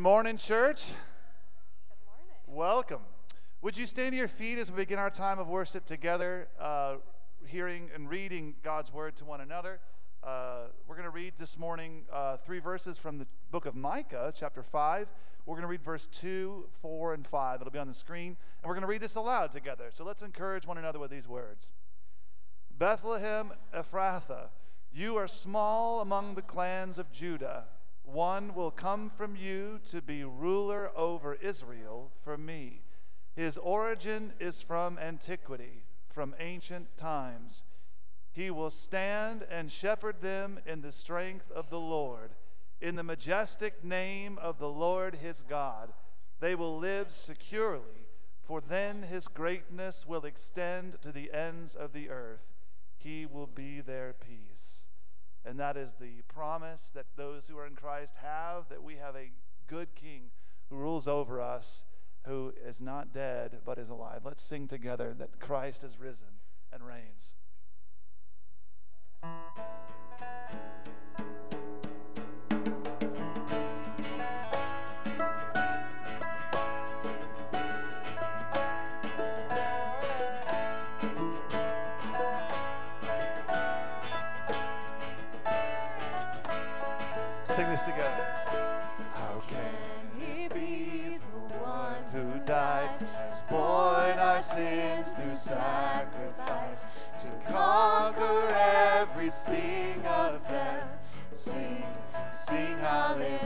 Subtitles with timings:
[0.00, 0.86] Good morning, church.
[0.86, 2.34] Good morning.
[2.46, 3.02] Welcome.
[3.60, 6.94] Would you stand to your feet as we begin our time of worship together, uh,
[7.44, 9.78] hearing and reading God's word to one another?
[10.24, 14.32] Uh, we're going to read this morning uh, three verses from the book of Micah,
[14.34, 15.06] chapter 5.
[15.44, 17.60] We're going to read verse 2, 4, and 5.
[17.60, 18.38] It'll be on the screen.
[18.62, 19.90] And we're going to read this aloud together.
[19.92, 21.68] So let's encourage one another with these words
[22.70, 24.48] Bethlehem Ephrathah,
[24.90, 27.64] you are small among the clans of Judah.
[28.12, 32.82] One will come from you to be ruler over Israel for me.
[33.36, 37.64] His origin is from antiquity, from ancient times.
[38.32, 42.32] He will stand and shepherd them in the strength of the Lord,
[42.80, 45.92] in the majestic name of the Lord his God.
[46.40, 48.08] They will live securely,
[48.42, 52.54] for then his greatness will extend to the ends of the earth.
[52.96, 54.59] He will be their peace.
[55.44, 59.16] And that is the promise that those who are in Christ have that we have
[59.16, 59.32] a
[59.66, 60.30] good king
[60.68, 61.86] who rules over us,
[62.26, 64.20] who is not dead but is alive.
[64.24, 66.28] Let's sing together that Christ is risen
[66.72, 67.34] and reigns.
[94.60, 96.90] Sins through sacrifice
[97.22, 98.48] to conquer
[98.98, 100.88] every sting of death.
[101.32, 101.82] Sing,
[102.30, 103.38] sing hallelujah.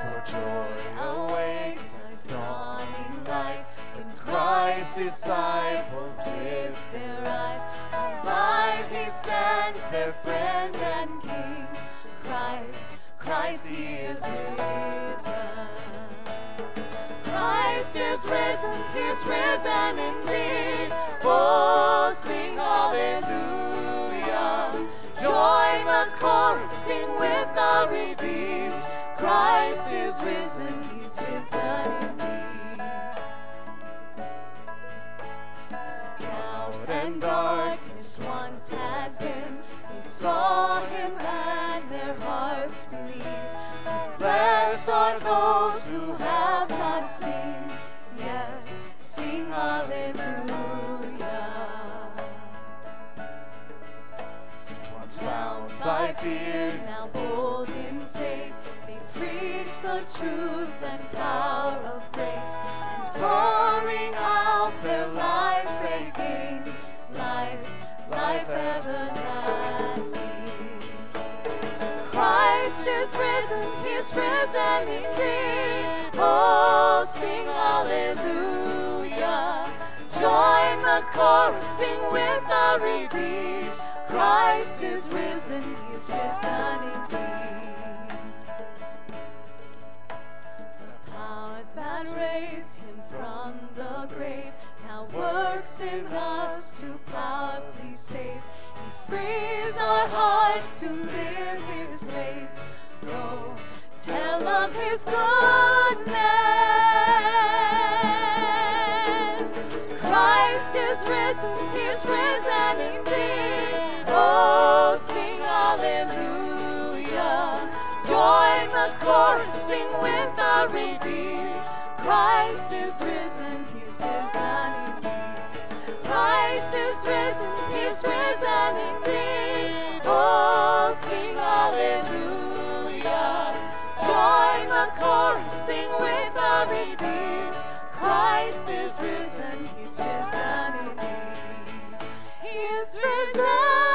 [0.00, 0.70] For joy
[1.02, 7.62] awakes as dawning light when Christ's disciples lift their eyes.
[7.92, 11.66] Alive he stands, their friend and king.
[12.24, 15.59] Christ, Christ, he is risen.
[18.20, 20.92] Is risen, He's risen indeed.
[21.24, 23.16] Oh, sing hallelujah.
[25.22, 28.84] Join the chorus, sing with the redeemed.
[29.16, 32.82] Christ is risen, He's risen indeed.
[36.18, 39.62] Doubt and darkness once has been,
[39.94, 43.56] they saw Him and their hearts believed.
[44.18, 47.59] Blessed are those who have not seen,
[49.60, 51.28] hallelujah.
[54.98, 58.54] Once bound by fear, now bold in faith,
[58.86, 62.52] they preach the truth and power of grace,
[62.94, 66.74] and pouring out their lives they gained
[67.14, 67.64] life,
[68.10, 70.16] life everlasting.
[72.10, 75.84] Christ is risen, He's risen indeed.
[76.14, 78.79] Oh, sing hallelujah.
[80.20, 83.74] Join the chorus, sing with the redeemed.
[84.08, 88.10] Christ is risen, He's risen indeed.
[90.78, 94.52] The power that raised Him from the grave
[94.86, 98.42] now works in us to powerfully save.
[98.80, 102.58] He frees our hearts to live His grace.
[103.06, 103.54] Go
[104.02, 105.39] tell of His goodness.
[115.76, 117.70] Hallelujah.
[118.08, 121.64] Join the chorus, sing with the redeemed.
[121.98, 125.20] Christ is risen, He's risen indeed.
[126.02, 130.02] Christ is risen, He's risen indeed.
[130.04, 133.32] Oh, sing hallelujah.
[134.06, 137.54] Join the chorus, sing with the redeemed.
[137.92, 141.38] Christ is risen, He's risen indeed.
[142.42, 143.89] He is risen,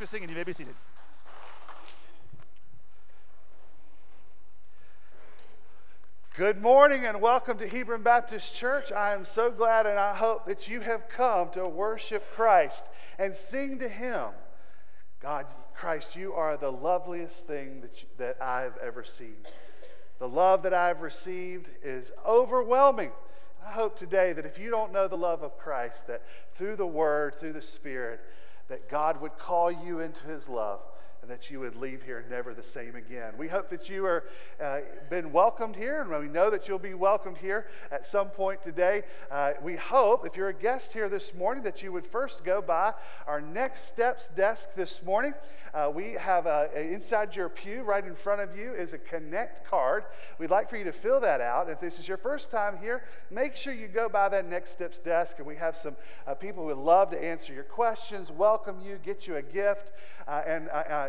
[0.00, 0.30] for singing.
[0.30, 0.74] You may be seated.
[6.34, 8.92] Good morning and welcome to Hebron Baptist Church.
[8.92, 12.82] I am so glad and I hope that you have come to worship Christ
[13.18, 14.28] and sing to Him.
[15.20, 19.36] God, Christ, you are the loveliest thing that, you, that I've ever seen.
[20.18, 23.10] The love that I've received is overwhelming.
[23.66, 26.22] I hope today that if you don't know the love of Christ, that
[26.54, 28.20] through the Word, through the Spirit,
[28.70, 30.80] that God would call you into His love
[31.30, 33.32] that you would leave here never the same again.
[33.38, 34.24] We hope that you are
[34.60, 38.62] uh, been welcomed here, and we know that you'll be welcomed here at some point
[38.62, 39.04] today.
[39.30, 42.60] Uh, we hope, if you're a guest here this morning, that you would first go
[42.60, 42.92] by
[43.28, 45.32] our Next Steps desk this morning.
[45.72, 48.98] Uh, we have a, a, inside your pew, right in front of you, is a
[48.98, 50.04] Connect card.
[50.38, 51.70] We'd like for you to fill that out.
[51.70, 54.98] If this is your first time here, make sure you go by that Next Steps
[54.98, 58.80] desk, and we have some uh, people who would love to answer your questions, welcome
[58.80, 59.92] you, get you a gift,
[60.26, 61.08] uh, and uh, uh,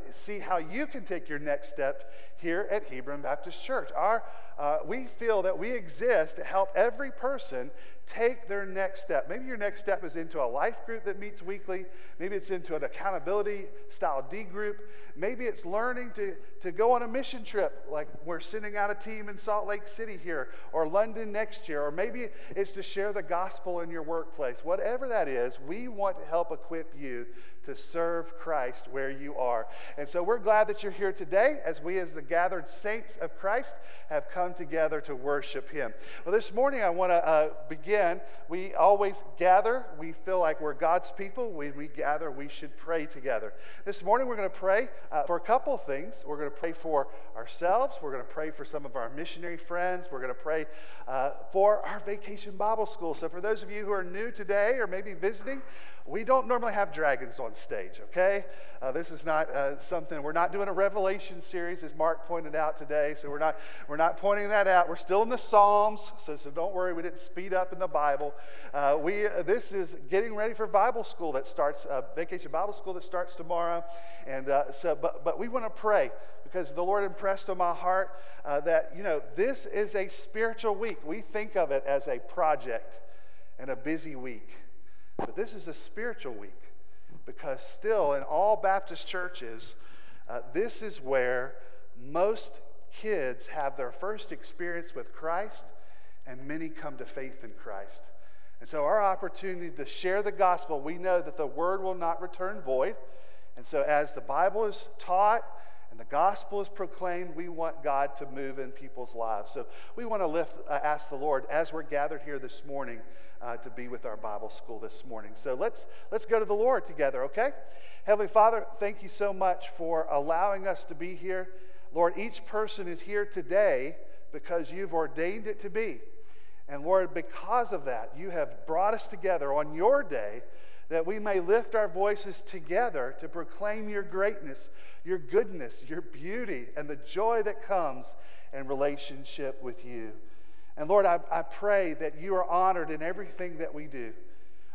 [0.11, 3.89] see how you can take your next step here at Hebron Baptist Church.
[3.95, 4.23] Our,
[4.57, 7.71] uh, we feel that we exist to help every person
[8.07, 9.29] take their next step.
[9.29, 11.85] Maybe your next step is into a life group that meets weekly.
[12.19, 14.81] Maybe it's into an accountability style D group.
[15.15, 18.95] Maybe it's learning to, to go on a mission trip, like we're sending out a
[18.95, 21.83] team in Salt Lake City here or London next year.
[21.83, 24.59] Or maybe it's to share the gospel in your workplace.
[24.63, 27.27] Whatever that is, we want to help equip you
[27.65, 29.67] to serve Christ where you are.
[29.97, 33.37] And so we're glad that you're here today as we, as the gathered saints of
[33.37, 33.75] Christ,
[34.09, 35.93] have come together to worship Him.
[36.25, 38.21] Well, this morning I want to uh, begin.
[38.49, 39.85] We always gather.
[39.99, 41.51] We feel like we're God's people.
[41.51, 43.53] When we gather, we should pray together.
[43.85, 46.23] This morning we're going to pray uh, for a couple things.
[46.25, 47.97] We're going to pray for ourselves.
[48.01, 50.07] We're going to pray for some of our missionary friends.
[50.11, 50.65] We're going to pray
[51.07, 53.13] uh, for our vacation Bible school.
[53.13, 55.61] So for those of you who are new today or maybe visiting,
[56.05, 58.45] we don't normally have dragons on stage, okay?
[58.81, 62.55] Uh, this is not uh, something, we're not doing a Revelation series, as Mark pointed
[62.55, 64.89] out today, so we're not, we're not pointing that out.
[64.89, 67.87] We're still in the Psalms, so, so don't worry, we didn't speed up in the
[67.87, 68.33] Bible.
[68.73, 72.73] Uh, we, uh, this is getting ready for Bible school that starts, uh, Vacation Bible
[72.73, 73.83] School that starts tomorrow.
[74.25, 76.11] And uh, so, but, but we want to pray
[76.43, 78.09] because the Lord impressed on my heart
[78.43, 80.97] that, you know, this is a spiritual week.
[81.05, 82.99] We think of it as a project
[83.57, 84.49] and a busy week.
[85.21, 86.59] But this is a spiritual week
[87.27, 89.75] because, still, in all Baptist churches,
[90.27, 91.53] uh, this is where
[92.11, 92.59] most
[92.91, 95.65] kids have their first experience with Christ,
[96.25, 98.01] and many come to faith in Christ.
[98.59, 102.21] And so, our opportunity to share the gospel, we know that the word will not
[102.21, 102.95] return void.
[103.57, 105.43] And so, as the Bible is taught,
[106.01, 109.51] the gospel is proclaimed, we want God to move in people's lives.
[109.51, 112.97] So we want to lift, uh, ask the Lord as we're gathered here this morning
[113.39, 115.33] uh, to be with our Bible school this morning.
[115.35, 117.51] So let's let's go to the Lord together, okay?
[118.03, 121.49] Heavenly Father, thank you so much for allowing us to be here.
[121.93, 123.95] Lord, each person is here today
[124.33, 125.99] because you've ordained it to be.
[126.67, 130.41] And Lord, because of that, you have brought us together on your day
[130.91, 134.69] that we may lift our voices together to proclaim your greatness,
[135.05, 138.13] your goodness, your beauty, and the joy that comes
[138.51, 140.11] in relationship with you.
[140.75, 144.11] And Lord, I, I pray that you are honored in everything that we do.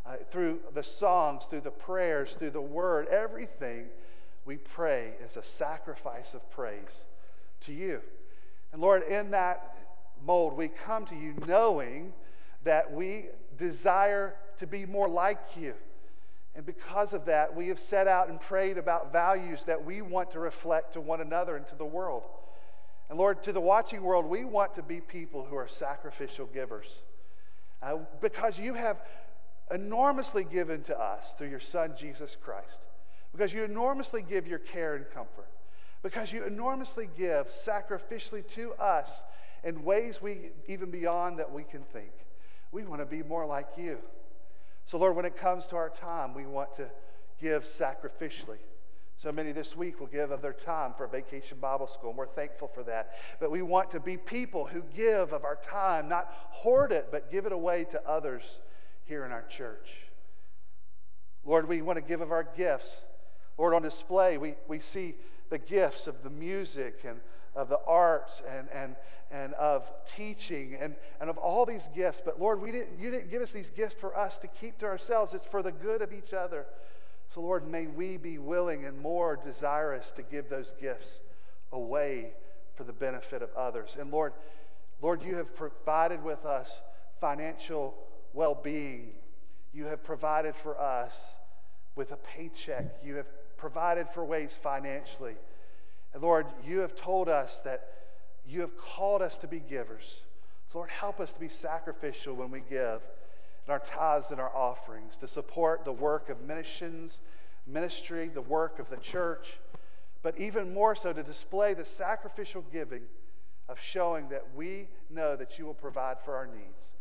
[0.07, 3.85] Uh, through the songs, through the prayers, through the word, everything
[4.46, 7.05] we pray is a sacrifice of praise
[7.61, 8.00] to you.
[8.72, 9.76] And Lord, in that
[10.24, 12.14] mold, we come to you knowing
[12.64, 13.26] that we
[13.59, 15.74] desire to be more like you.
[16.57, 20.31] And because of that, we have set out and prayed about values that we want
[20.31, 22.25] to reflect to one another and to the world.
[23.11, 27.03] And Lord, to the watching world, we want to be people who are sacrificial givers.
[27.83, 29.03] Uh, because you have
[29.71, 32.79] enormously given to us through your Son, Jesus Christ.
[33.33, 35.51] Because you enormously give your care and comfort.
[36.03, 39.23] Because you enormously give sacrificially to us
[39.62, 42.12] in ways we even beyond that we can think.
[42.73, 43.99] We want to be more like you.
[44.87, 46.88] So, Lord, when it comes to our time, we want to
[47.40, 48.59] give sacrificially.
[49.16, 52.27] So many this week will give of their time for Vacation Bible School, and we're
[52.27, 53.14] thankful for that.
[53.40, 57.31] But we want to be people who give of our time, not hoard it, but
[57.31, 58.61] give it away to others
[59.05, 59.88] here in our church.
[61.44, 62.94] Lord, we want to give of our gifts.
[63.57, 65.14] Lord, on display, we, we see
[65.49, 67.20] the gifts of the music and
[67.57, 68.97] of the arts and, and,
[69.31, 72.23] and of teaching and, and of all these gifts.
[72.25, 74.87] But Lord, we didn't, you didn't give us these gifts for us to keep to
[74.87, 76.66] ourselves, it's for the good of each other.
[77.35, 81.21] So, Lord, may we be willing and more desirous to give those gifts
[81.73, 82.33] away
[82.75, 83.97] for the benefit of others.
[83.99, 84.33] And Lord,
[85.03, 86.83] Lord, you have provided with us
[87.21, 87.95] financial
[88.33, 89.11] well being.
[89.75, 91.35] You have provided for us
[91.97, 92.85] with a paycheck.
[93.05, 95.35] You have provided for ways financially.
[96.16, 97.88] And Lord, you have told us that
[98.48, 100.22] you have called us to be givers.
[100.72, 103.02] So, Lord, help us to be sacrificial when we give
[103.66, 107.20] in our tithes and our offerings to support the work of missions,
[107.66, 109.59] ministry, the work of the church,
[110.22, 113.02] but even more so to display the sacrificial giving
[113.68, 116.92] of showing that we know that you will provide for our needs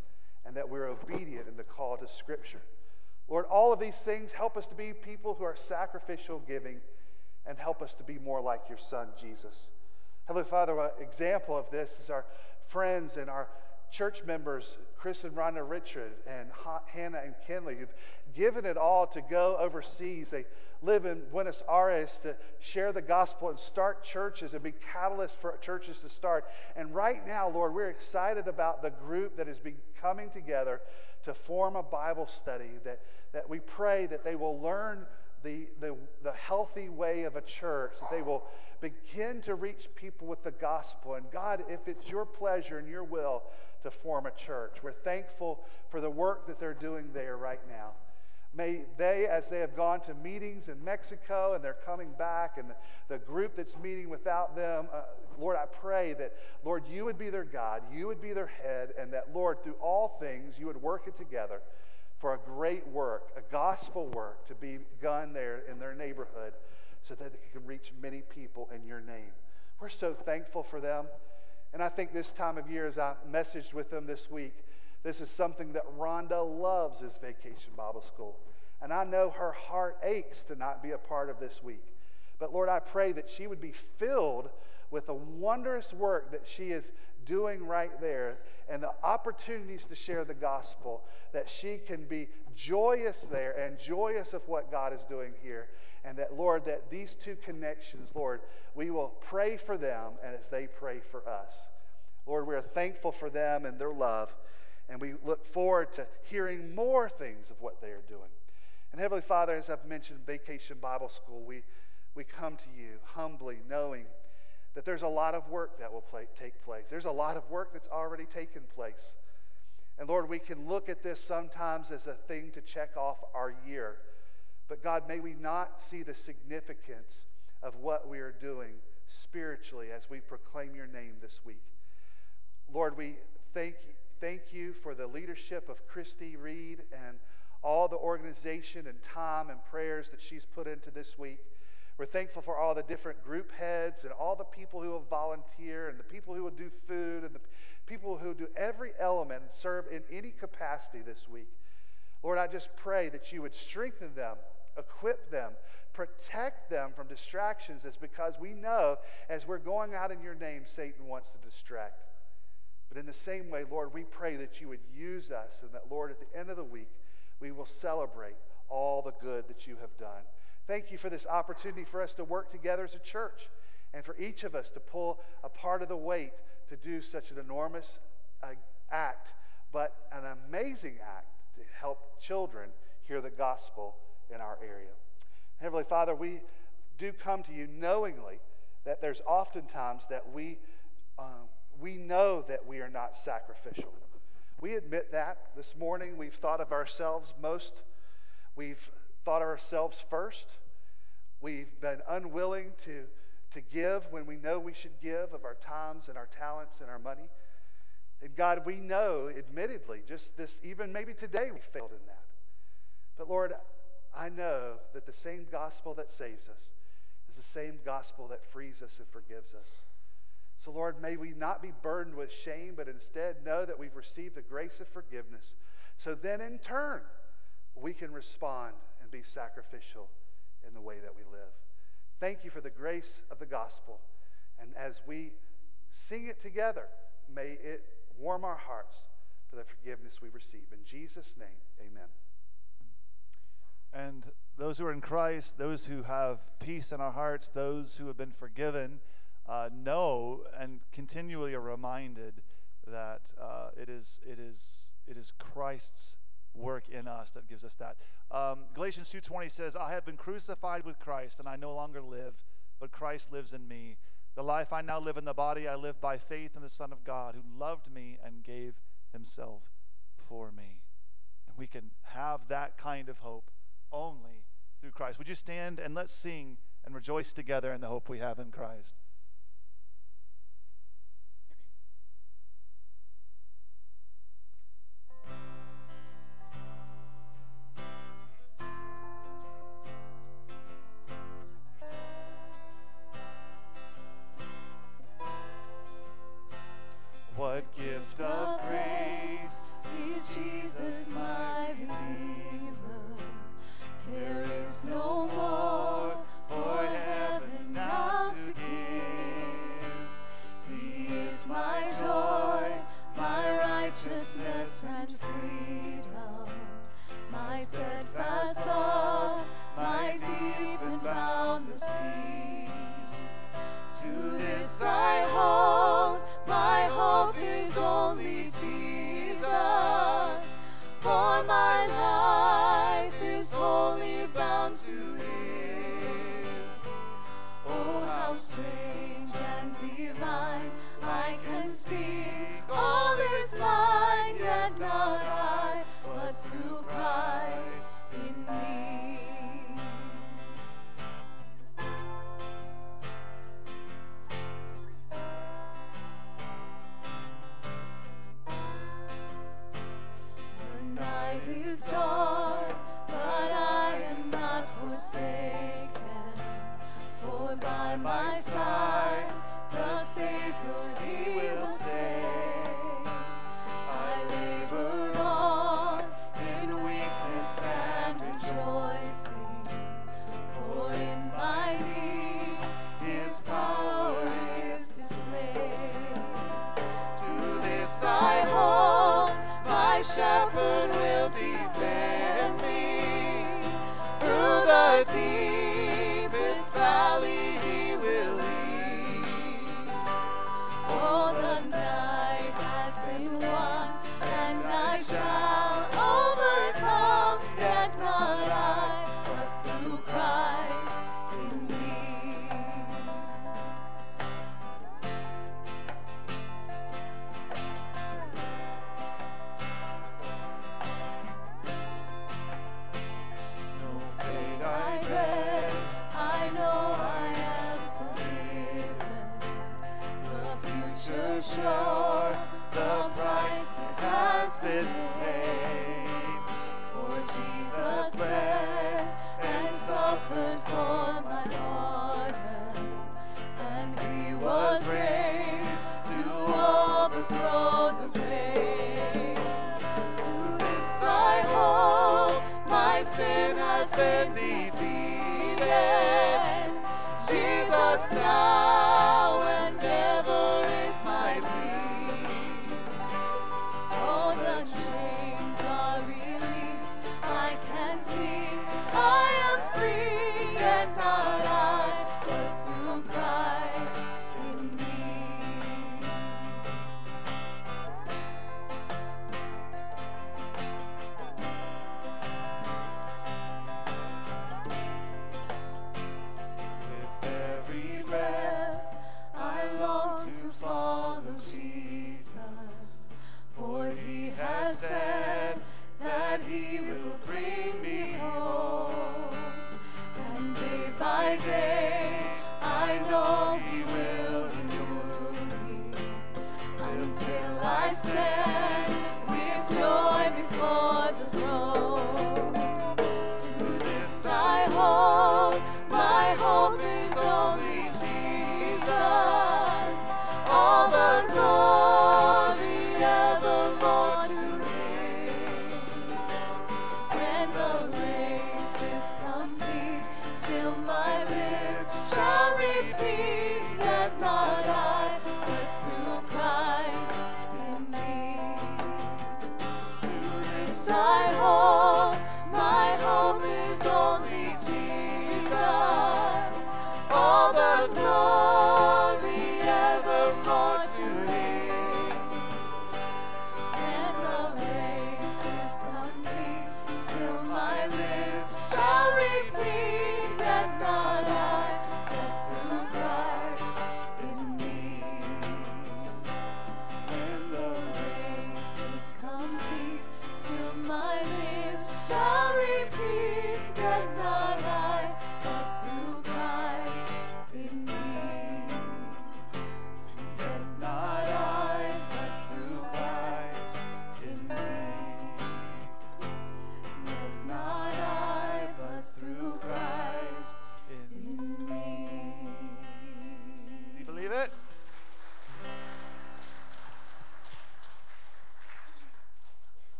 [0.46, 2.64] and that we're obedient in the call to Scripture.
[3.30, 6.82] Lord, all of these things help us to be people who are sacrificial giving
[7.48, 9.70] and help us to be more like your Son, Jesus.
[10.26, 12.26] Heavenly Father, an example of this is our
[12.68, 13.48] friends and our
[13.92, 16.50] church members, Chris and Rhonda Richard and
[16.88, 17.94] Hannah and Kenley, who've
[18.36, 20.30] given it all to go overseas.
[20.30, 20.46] They
[20.82, 25.56] live in Buenos Aires to share the gospel and start churches and be catalysts for
[25.62, 26.46] churches to start.
[26.76, 30.82] And right now, Lord, we're excited about the group that been coming together
[31.24, 33.00] to form a Bible study that,
[33.34, 35.06] that we pray that they will learn
[35.46, 38.44] the, the, the healthy way of a church, that they will
[38.82, 41.14] begin to reach people with the gospel.
[41.14, 43.44] And God, if it's your pleasure and your will
[43.84, 47.92] to form a church, we're thankful for the work that they're doing there right now.
[48.58, 52.70] May they, as they have gone to meetings in Mexico and they're coming back, and
[52.70, 52.76] the,
[53.10, 55.02] the group that's meeting without them, uh,
[55.38, 58.94] Lord, I pray that, Lord, you would be their God, you would be their head,
[58.98, 61.62] and that, Lord, through all things, you would work it together
[62.18, 66.54] for a great work, a gospel work to be begun there in their neighborhood
[67.08, 69.32] so that they can reach many people in your name.
[69.80, 71.06] We're so thankful for them.
[71.74, 74.64] And I think this time of year, as I messaged with them this week,
[75.04, 78.38] this is something that Rhonda loves is Vacation Bible School.
[78.82, 81.84] And I know her heart aches to not be a part of this week.
[82.40, 84.50] But Lord, I pray that she would be filled
[84.90, 86.92] with the wondrous work that she is
[87.26, 88.38] doing right there
[88.70, 94.34] and the opportunities to share the gospel, that she can be joyous there and joyous
[94.34, 95.68] of what God is doing here.
[96.04, 98.42] And that, Lord, that these two connections, Lord,
[98.76, 101.54] we will pray for them and as they pray for us.
[102.28, 104.34] Lord, we are thankful for them and their love.
[104.90, 108.30] And we look forward to hearing more things of what they are doing.
[108.92, 111.64] And Heavenly Father, as I've mentioned, Vacation Bible School, we,
[112.14, 114.06] we come to you humbly, knowing
[114.76, 116.90] that there's a lot of work that will play, take place.
[116.90, 119.16] There's a lot of work that's already taken place.
[119.98, 123.56] And Lord, we can look at this sometimes as a thing to check off our
[123.66, 123.96] year.
[124.68, 127.26] But God, may we not see the significance
[127.64, 128.74] of what we are doing
[129.08, 131.62] spiritually as we proclaim your name this week.
[132.74, 133.16] Lord, we
[133.54, 133.76] thank
[134.20, 137.18] thank you for the leadership of Christy Reed and
[137.62, 141.40] all the organization and time and prayers that she's put into this week.
[141.98, 145.88] We're thankful for all the different group heads and all the people who will volunteer
[145.88, 147.40] and the people who will do food and the
[147.86, 151.48] people who do every element and serve in any capacity this week.
[152.22, 154.36] Lord, I just pray that you would strengthen them,
[154.78, 155.52] equip them,
[155.94, 157.86] protect them from distractions.
[157.86, 158.98] Is because we know
[159.30, 162.04] as we're going out in your name, Satan wants to distract.
[162.90, 165.84] But in the same way, Lord, we pray that you would use us and that,
[165.90, 166.90] Lord, at the end of the week,
[167.40, 168.36] we will celebrate
[168.70, 170.24] all the good that you have done.
[170.68, 173.50] Thank you for this opportunity for us to work together as a church
[173.94, 176.34] and for each of us to pull a part of the weight
[176.70, 178.00] to do such an enormous
[178.42, 178.48] uh,
[178.92, 179.34] act,
[179.72, 182.70] but an amazing act to help children
[183.08, 183.96] hear the gospel
[184.34, 184.90] in our area.
[185.62, 186.42] Heavenly Father, we
[186.98, 188.40] do come to you knowingly
[188.86, 190.58] that there's oftentimes that we
[191.18, 191.48] um,
[191.80, 193.92] we know that we are not sacrificial.
[194.62, 196.18] We admit that this morning.
[196.18, 197.82] We've thought of ourselves most,
[198.56, 198.90] we've
[199.26, 200.48] thought of ourselves first.
[201.42, 203.04] We've been unwilling to,
[203.54, 206.90] to give when we know we should give of our times and our talents and
[206.90, 207.30] our money.
[208.22, 212.24] And God, we know, admittedly, just this, even maybe today we failed in that.
[213.18, 213.54] But Lord,
[214.16, 216.62] I know that the same gospel that saves us
[217.28, 219.70] is the same gospel that frees us and forgives us.
[220.58, 224.36] So, Lord, may we not be burdened with shame, but instead know that we've received
[224.36, 225.54] the grace of forgiveness.
[225.98, 227.02] So then, in turn,
[227.76, 228.74] we can respond
[229.16, 230.10] be sacrificial
[230.68, 231.54] in the way that we live.
[232.20, 234.02] Thank you for the grace of the gospel.
[234.60, 235.32] And as we
[235.90, 236.88] sing it together,
[237.34, 237.86] may it
[238.20, 238.98] warm our hearts
[239.50, 240.66] for the forgiveness we receive.
[240.74, 241.48] In Jesus' name,
[241.80, 242.10] amen.
[243.94, 244.26] And
[244.58, 248.18] those who are in Christ, those who have peace in our hearts, those who have
[248.18, 249.00] been forgiven,
[249.48, 252.42] uh, know and continually are reminded
[252.86, 256.18] that uh, it is it is it is Christ's
[256.56, 257.98] work in us that gives us that.
[258.32, 262.46] Um, Galatians 2:20 says, "I have been crucified with Christ, and I no longer live,
[262.80, 263.98] but Christ lives in me.
[264.36, 266.92] The life I now live in the body, I live by faith in the Son
[266.92, 268.76] of God, who loved me and gave
[269.12, 269.64] Himself
[270.16, 270.82] for me."
[271.48, 273.52] And we can have that kind of hope
[273.92, 274.46] only
[274.80, 275.18] through Christ.
[275.18, 278.52] Would you stand and let's sing and rejoice together in the hope we have in
[278.52, 278.96] Christ?
[297.36, 299.05] What gift of praise?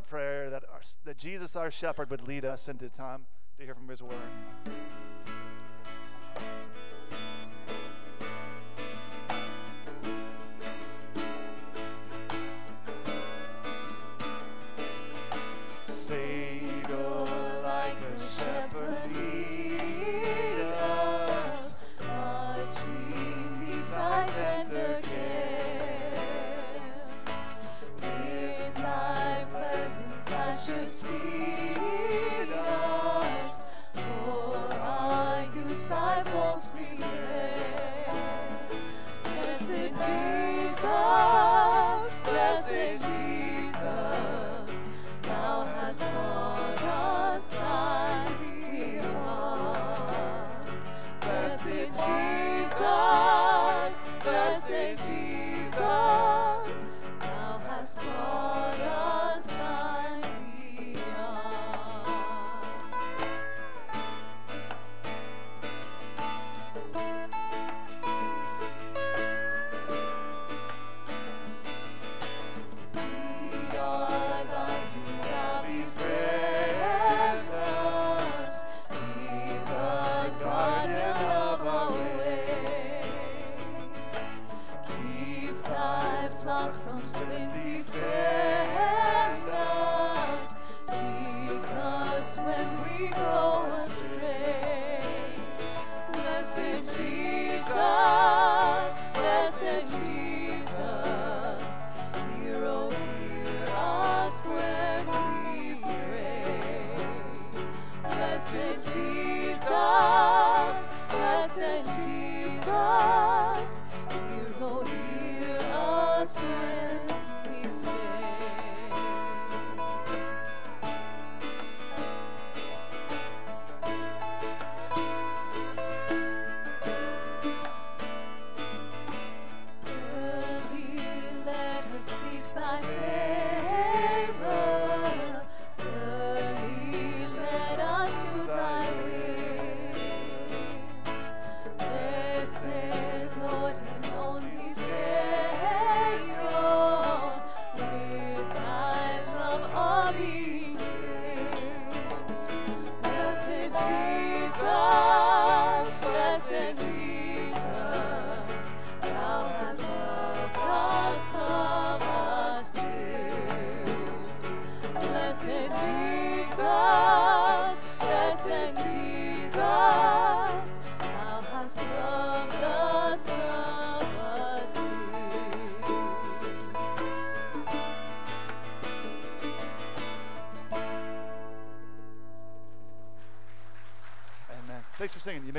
[0.00, 3.26] Prayer that, our, that Jesus, our shepherd, would lead us into time
[3.58, 4.14] to hear from his word.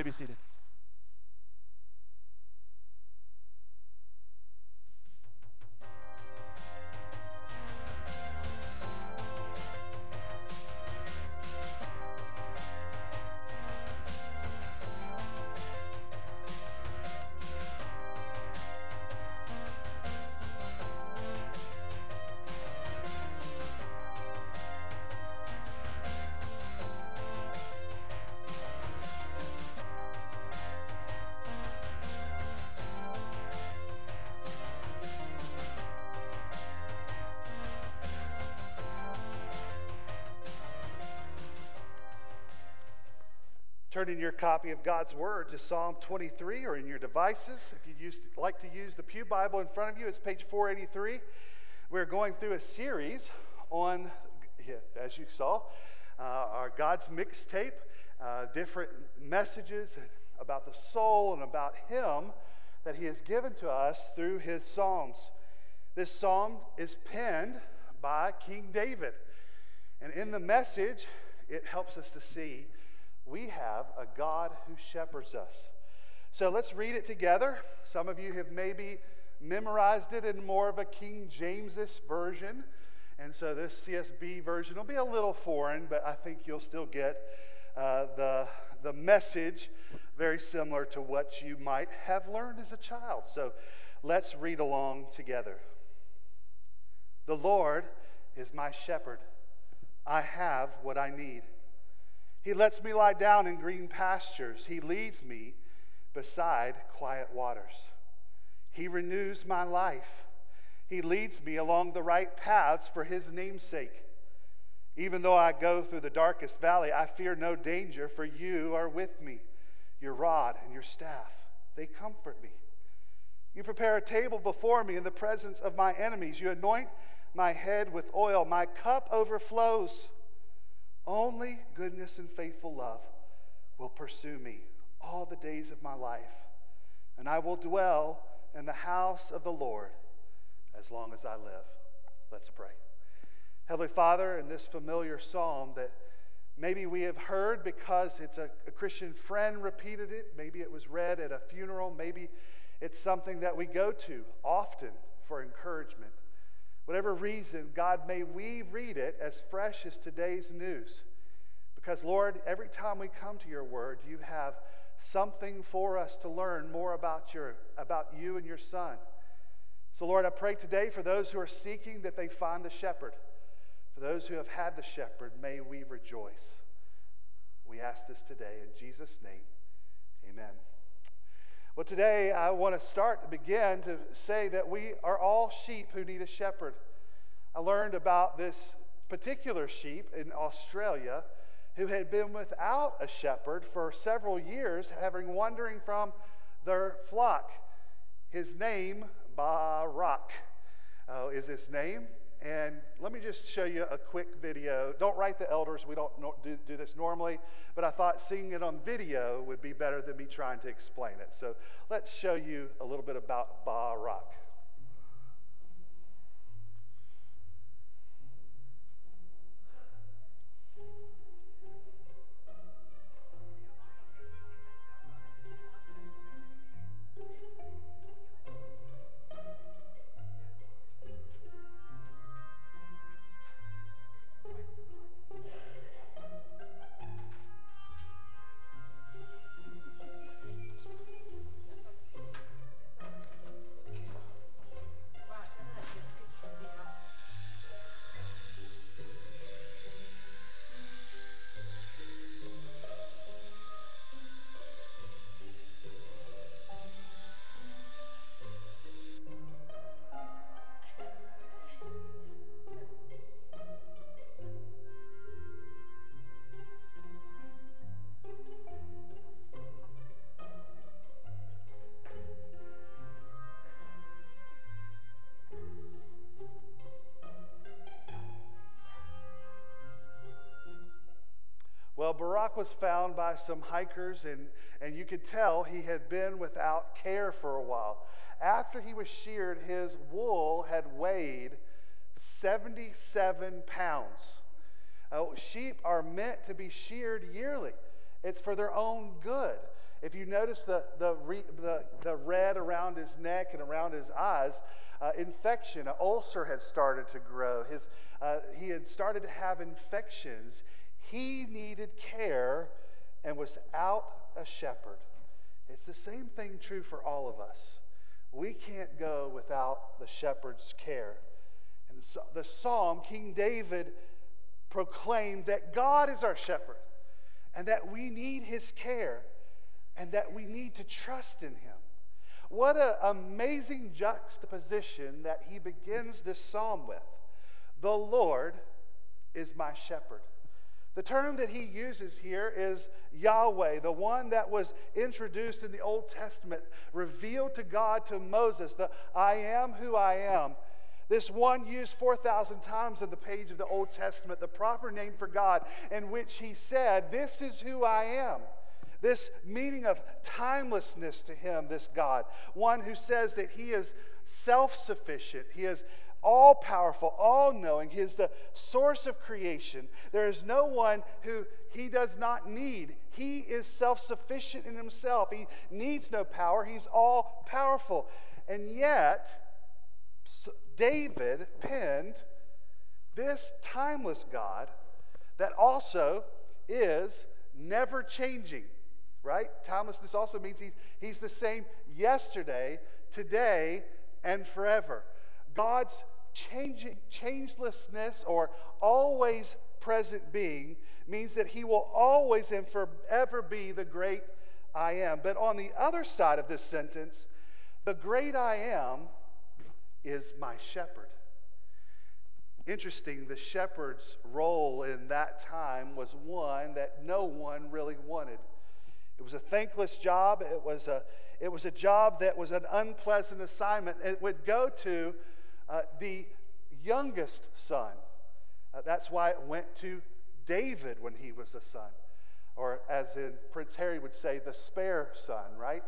[0.10, 0.39] Be seated.
[44.00, 47.60] Turn in your copy of God's Word to Psalm 23 or in your devices.
[47.74, 51.20] If you'd like to use the Pew Bible in front of you, it's page 483.
[51.90, 53.30] We're going through a series
[53.70, 54.10] on,
[54.98, 55.64] as you saw,
[56.18, 57.74] uh, our God's mixtape,
[58.24, 58.90] uh, different
[59.22, 59.98] messages
[60.40, 62.32] about the soul and about Him
[62.86, 65.18] that He has given to us through His Psalms.
[65.96, 67.60] This psalm is penned
[68.02, 69.12] by King David.
[70.02, 71.06] And in the message,
[71.50, 72.68] it helps us to see
[73.30, 75.70] we have a God who shepherds us.
[76.32, 77.58] So let's read it together.
[77.84, 78.98] Some of you have maybe
[79.42, 82.64] memorized it in more of a King Jamesish version.
[83.18, 86.86] And so this CSB version will be a little foreign, but I think you'll still
[86.86, 87.18] get
[87.76, 88.48] uh, the,
[88.84, 89.70] the message
[90.18, 93.24] very similar to what you might have learned as a child.
[93.28, 93.54] So
[94.04, 95.58] let's read along together.
[97.26, 97.86] The Lord
[98.36, 99.20] is my shepherd.
[100.06, 101.44] I have what I need.
[102.50, 104.66] He lets me lie down in green pastures.
[104.66, 105.54] He leads me
[106.16, 107.76] beside quiet waters.
[108.72, 110.26] He renews my life.
[110.88, 114.02] He leads me along the right paths for his name's sake.
[114.98, 118.90] Even though I go through the darkest valley, I fear no danger, for you are
[118.90, 119.42] with me.
[120.02, 121.32] Your rod and your staff,
[121.76, 122.50] they comfort me.
[123.54, 126.42] You prepare a table before me in the presence of my enemies.
[126.42, 126.90] You anoint
[127.36, 128.44] my head with oil.
[128.44, 130.10] My cup overflows.
[131.10, 133.00] Only goodness and faithful love
[133.80, 134.60] will pursue me
[135.02, 136.22] all the days of my life,
[137.18, 138.20] and I will dwell
[138.56, 139.90] in the house of the Lord
[140.78, 141.66] as long as I live.
[142.32, 142.76] Let's pray.
[143.66, 145.90] Heavenly Father, in this familiar psalm that
[146.60, 150.88] maybe we have heard because it's a, a, Christian friend repeated it, maybe it was
[150.88, 152.30] read at a funeral, maybe
[152.82, 154.92] it's something that we go to often
[155.28, 156.12] for encouragement.
[156.90, 161.04] Whatever reason, God, may we read it as fresh as today's news.
[161.76, 164.56] Because, Lord, every time we come to your word, you have
[164.98, 168.96] something for us to learn more about, your, about you and your son.
[170.00, 173.14] So, Lord, I pray today for those who are seeking that they find the shepherd.
[173.94, 176.56] For those who have had the shepherd, may we rejoice.
[177.68, 179.46] We ask this today in Jesus' name.
[180.28, 180.56] Amen.
[181.80, 185.88] Well, today I want to start to begin to say that we are all sheep
[185.94, 186.74] who need a shepherd.
[187.56, 188.76] I learned about this
[189.08, 191.24] particular sheep in Australia
[191.78, 196.12] who had been without a shepherd for several years, having wandering from
[196.66, 197.50] their flock.
[198.30, 199.06] His name,
[199.38, 200.32] Baarack,
[201.08, 202.08] uh, is his name.
[202.42, 204.94] And let me just show you a quick video.
[204.98, 206.12] Don't write the elders, we don't
[206.42, 207.38] do, do this normally,
[207.76, 211.14] but I thought seeing it on video would be better than me trying to explain
[211.20, 211.30] it.
[211.32, 211.56] So
[211.90, 214.32] let's show you a little bit about Baarack.
[282.50, 284.48] Baarack was found by some hikers, and,
[284.82, 288.06] and you could tell he had been without care for a while.
[288.42, 291.52] After he was sheared, his wool had weighed
[292.16, 294.42] 77 pounds.
[295.12, 297.74] Uh, sheep are meant to be sheared yearly,
[298.24, 299.58] it's for their own good.
[300.02, 304.10] If you notice the, the, re, the, the red around his neck and around his
[304.12, 304.62] eyes,
[305.02, 307.66] uh, infection, an ulcer had started to grow.
[307.70, 307.88] His,
[308.22, 310.64] uh, he had started to have infections.
[311.12, 312.70] He needed care
[313.24, 314.06] and was out
[314.40, 315.00] a shepherd.
[315.68, 317.80] It's the same thing true for all of us.
[318.32, 321.16] We can't go without the shepherd's care.
[321.90, 322.04] And
[322.34, 323.92] the psalm, King David
[324.70, 326.78] proclaimed that God is our shepherd
[327.56, 329.22] and that we need his care
[329.98, 331.78] and that we need to trust in him.
[332.50, 337.04] What an amazing juxtaposition that he begins this psalm with.
[337.82, 338.56] The Lord
[339.34, 340.22] is my shepherd.
[340.96, 345.80] The term that he uses here is Yahweh, the one that was introduced in the
[345.80, 346.62] Old Testament,
[346.94, 350.56] revealed to God to Moses, the I am who I am.
[351.08, 355.14] This one used 4,000 times in the page of the Old Testament, the proper name
[355.18, 358.42] for God, in which he said, This is who I am.
[359.02, 362.26] This meaning of timelessness to him, this God.
[362.54, 363.94] One who says that he is
[364.26, 365.84] self sufficient, he is
[366.22, 367.90] all powerful, all knowing.
[367.90, 369.88] He is the source of creation.
[370.12, 372.96] There is no one who he does not need.
[373.12, 375.30] He is self sufficient in himself.
[375.32, 376.66] He needs no power.
[376.66, 378.08] He's all powerful.
[378.48, 379.28] And yet,
[380.78, 382.16] David penned
[383.16, 384.70] this timeless God
[385.38, 386.24] that also
[386.68, 388.64] is never changing,
[389.24, 389.50] right?
[389.64, 391.66] Timelessness also means he's, he's the same
[391.96, 392.80] yesterday,
[393.12, 393.84] today,
[394.24, 395.04] and forever.
[395.56, 400.76] God's changing, changelessness or always present being
[401.08, 404.24] means that he will always and forever be the great
[404.76, 405.20] I am.
[405.24, 407.28] But on the other side of this sentence,
[407.86, 409.00] the great I am
[410.04, 411.08] is my shepherd.
[412.68, 418.38] Interesting, the shepherd's role in that time was one that no one really wanted.
[419.18, 420.44] It was a thankless job.
[420.44, 421.02] It was a,
[421.40, 423.98] it was a job that was an unpleasant assignment.
[424.06, 425.14] It would go to
[425.70, 426.26] uh, the
[426.84, 427.92] youngest son.
[428.74, 430.02] Uh, that's why it went to
[430.46, 431.90] David when he was a son.
[432.56, 435.84] Or, as in Prince Harry would say, the spare son, right?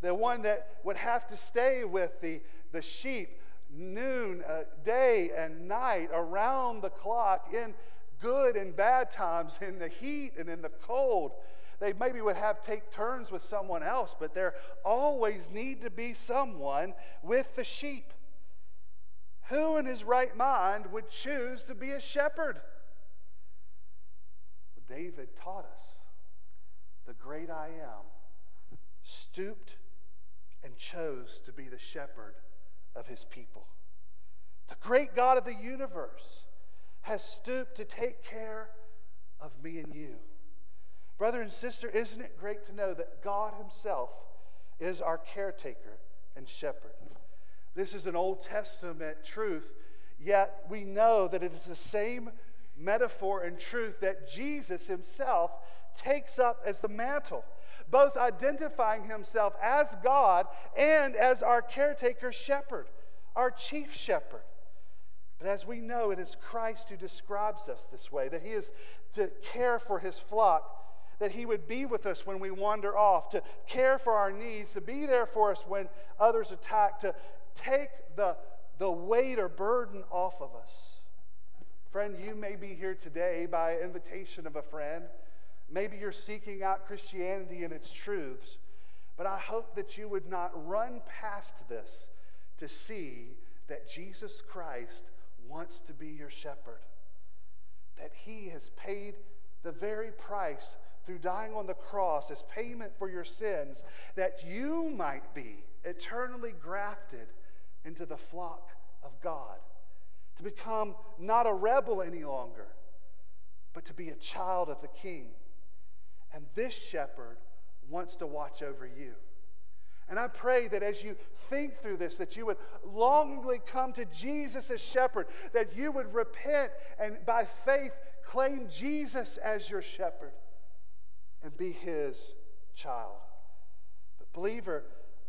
[0.00, 2.40] The one that would have to stay with the,
[2.72, 3.40] the sheep
[3.76, 7.74] noon, uh, day and night, around the clock, in
[8.20, 11.32] good and bad times, in the heat and in the cold.
[11.78, 14.54] They maybe would have take turns with someone else, but there
[14.84, 18.12] always need to be someone with the sheep.
[19.48, 22.60] Who in his right mind would choose to be a shepherd?
[24.74, 25.82] Well, David taught us
[27.06, 29.76] the great I am stooped
[30.64, 32.34] and chose to be the shepherd
[32.96, 33.66] of his people.
[34.68, 36.46] The great God of the universe
[37.02, 38.70] has stooped to take care
[39.40, 40.16] of me and you.
[41.18, 44.10] Brother and sister, isn't it great to know that God Himself
[44.80, 45.98] is our caretaker
[46.36, 46.90] and shepherd?
[47.76, 49.70] This is an Old Testament truth,
[50.18, 52.30] yet we know that it is the same
[52.76, 55.50] metaphor and truth that Jesus Himself
[55.94, 57.44] takes up as the mantle,
[57.90, 60.46] both identifying Himself as God
[60.76, 62.86] and as our caretaker shepherd,
[63.36, 64.42] our chief shepherd.
[65.38, 68.72] But as we know, it is Christ who describes us this way that He is
[69.12, 70.72] to care for His flock
[71.18, 74.72] that He would be with us when we wander off, to care for our needs,
[74.72, 75.88] to be there for us when
[76.20, 77.14] others attack, to
[77.56, 78.36] take the,
[78.78, 81.00] the weight or burden off of us.
[81.90, 85.04] Friend, you may be here today by invitation of a friend.
[85.70, 88.58] Maybe you're seeking out Christianity and its truths,
[89.16, 92.08] but I hope that you would not run past this
[92.58, 93.36] to see
[93.68, 95.10] that Jesus Christ
[95.48, 96.80] wants to be your shepherd,
[97.98, 99.14] that He has paid
[99.62, 103.84] the very price through dying on the cross as payment for your sins,
[104.16, 107.28] that you might be eternally grafted
[107.86, 108.70] into the flock
[109.02, 109.56] of God,
[110.36, 112.66] to become not a rebel any longer,
[113.72, 115.28] but to be a child of the King.
[116.34, 117.38] And this shepherd
[117.88, 119.12] wants to watch over you.
[120.08, 121.16] And I pray that as you
[121.48, 126.12] think through this, that you would longingly come to Jesus as shepherd, that you would
[126.12, 127.92] repent and by faith
[128.24, 130.32] claim Jesus as your shepherd
[131.42, 132.34] and be his
[132.74, 133.16] child.
[134.18, 134.84] But, believer,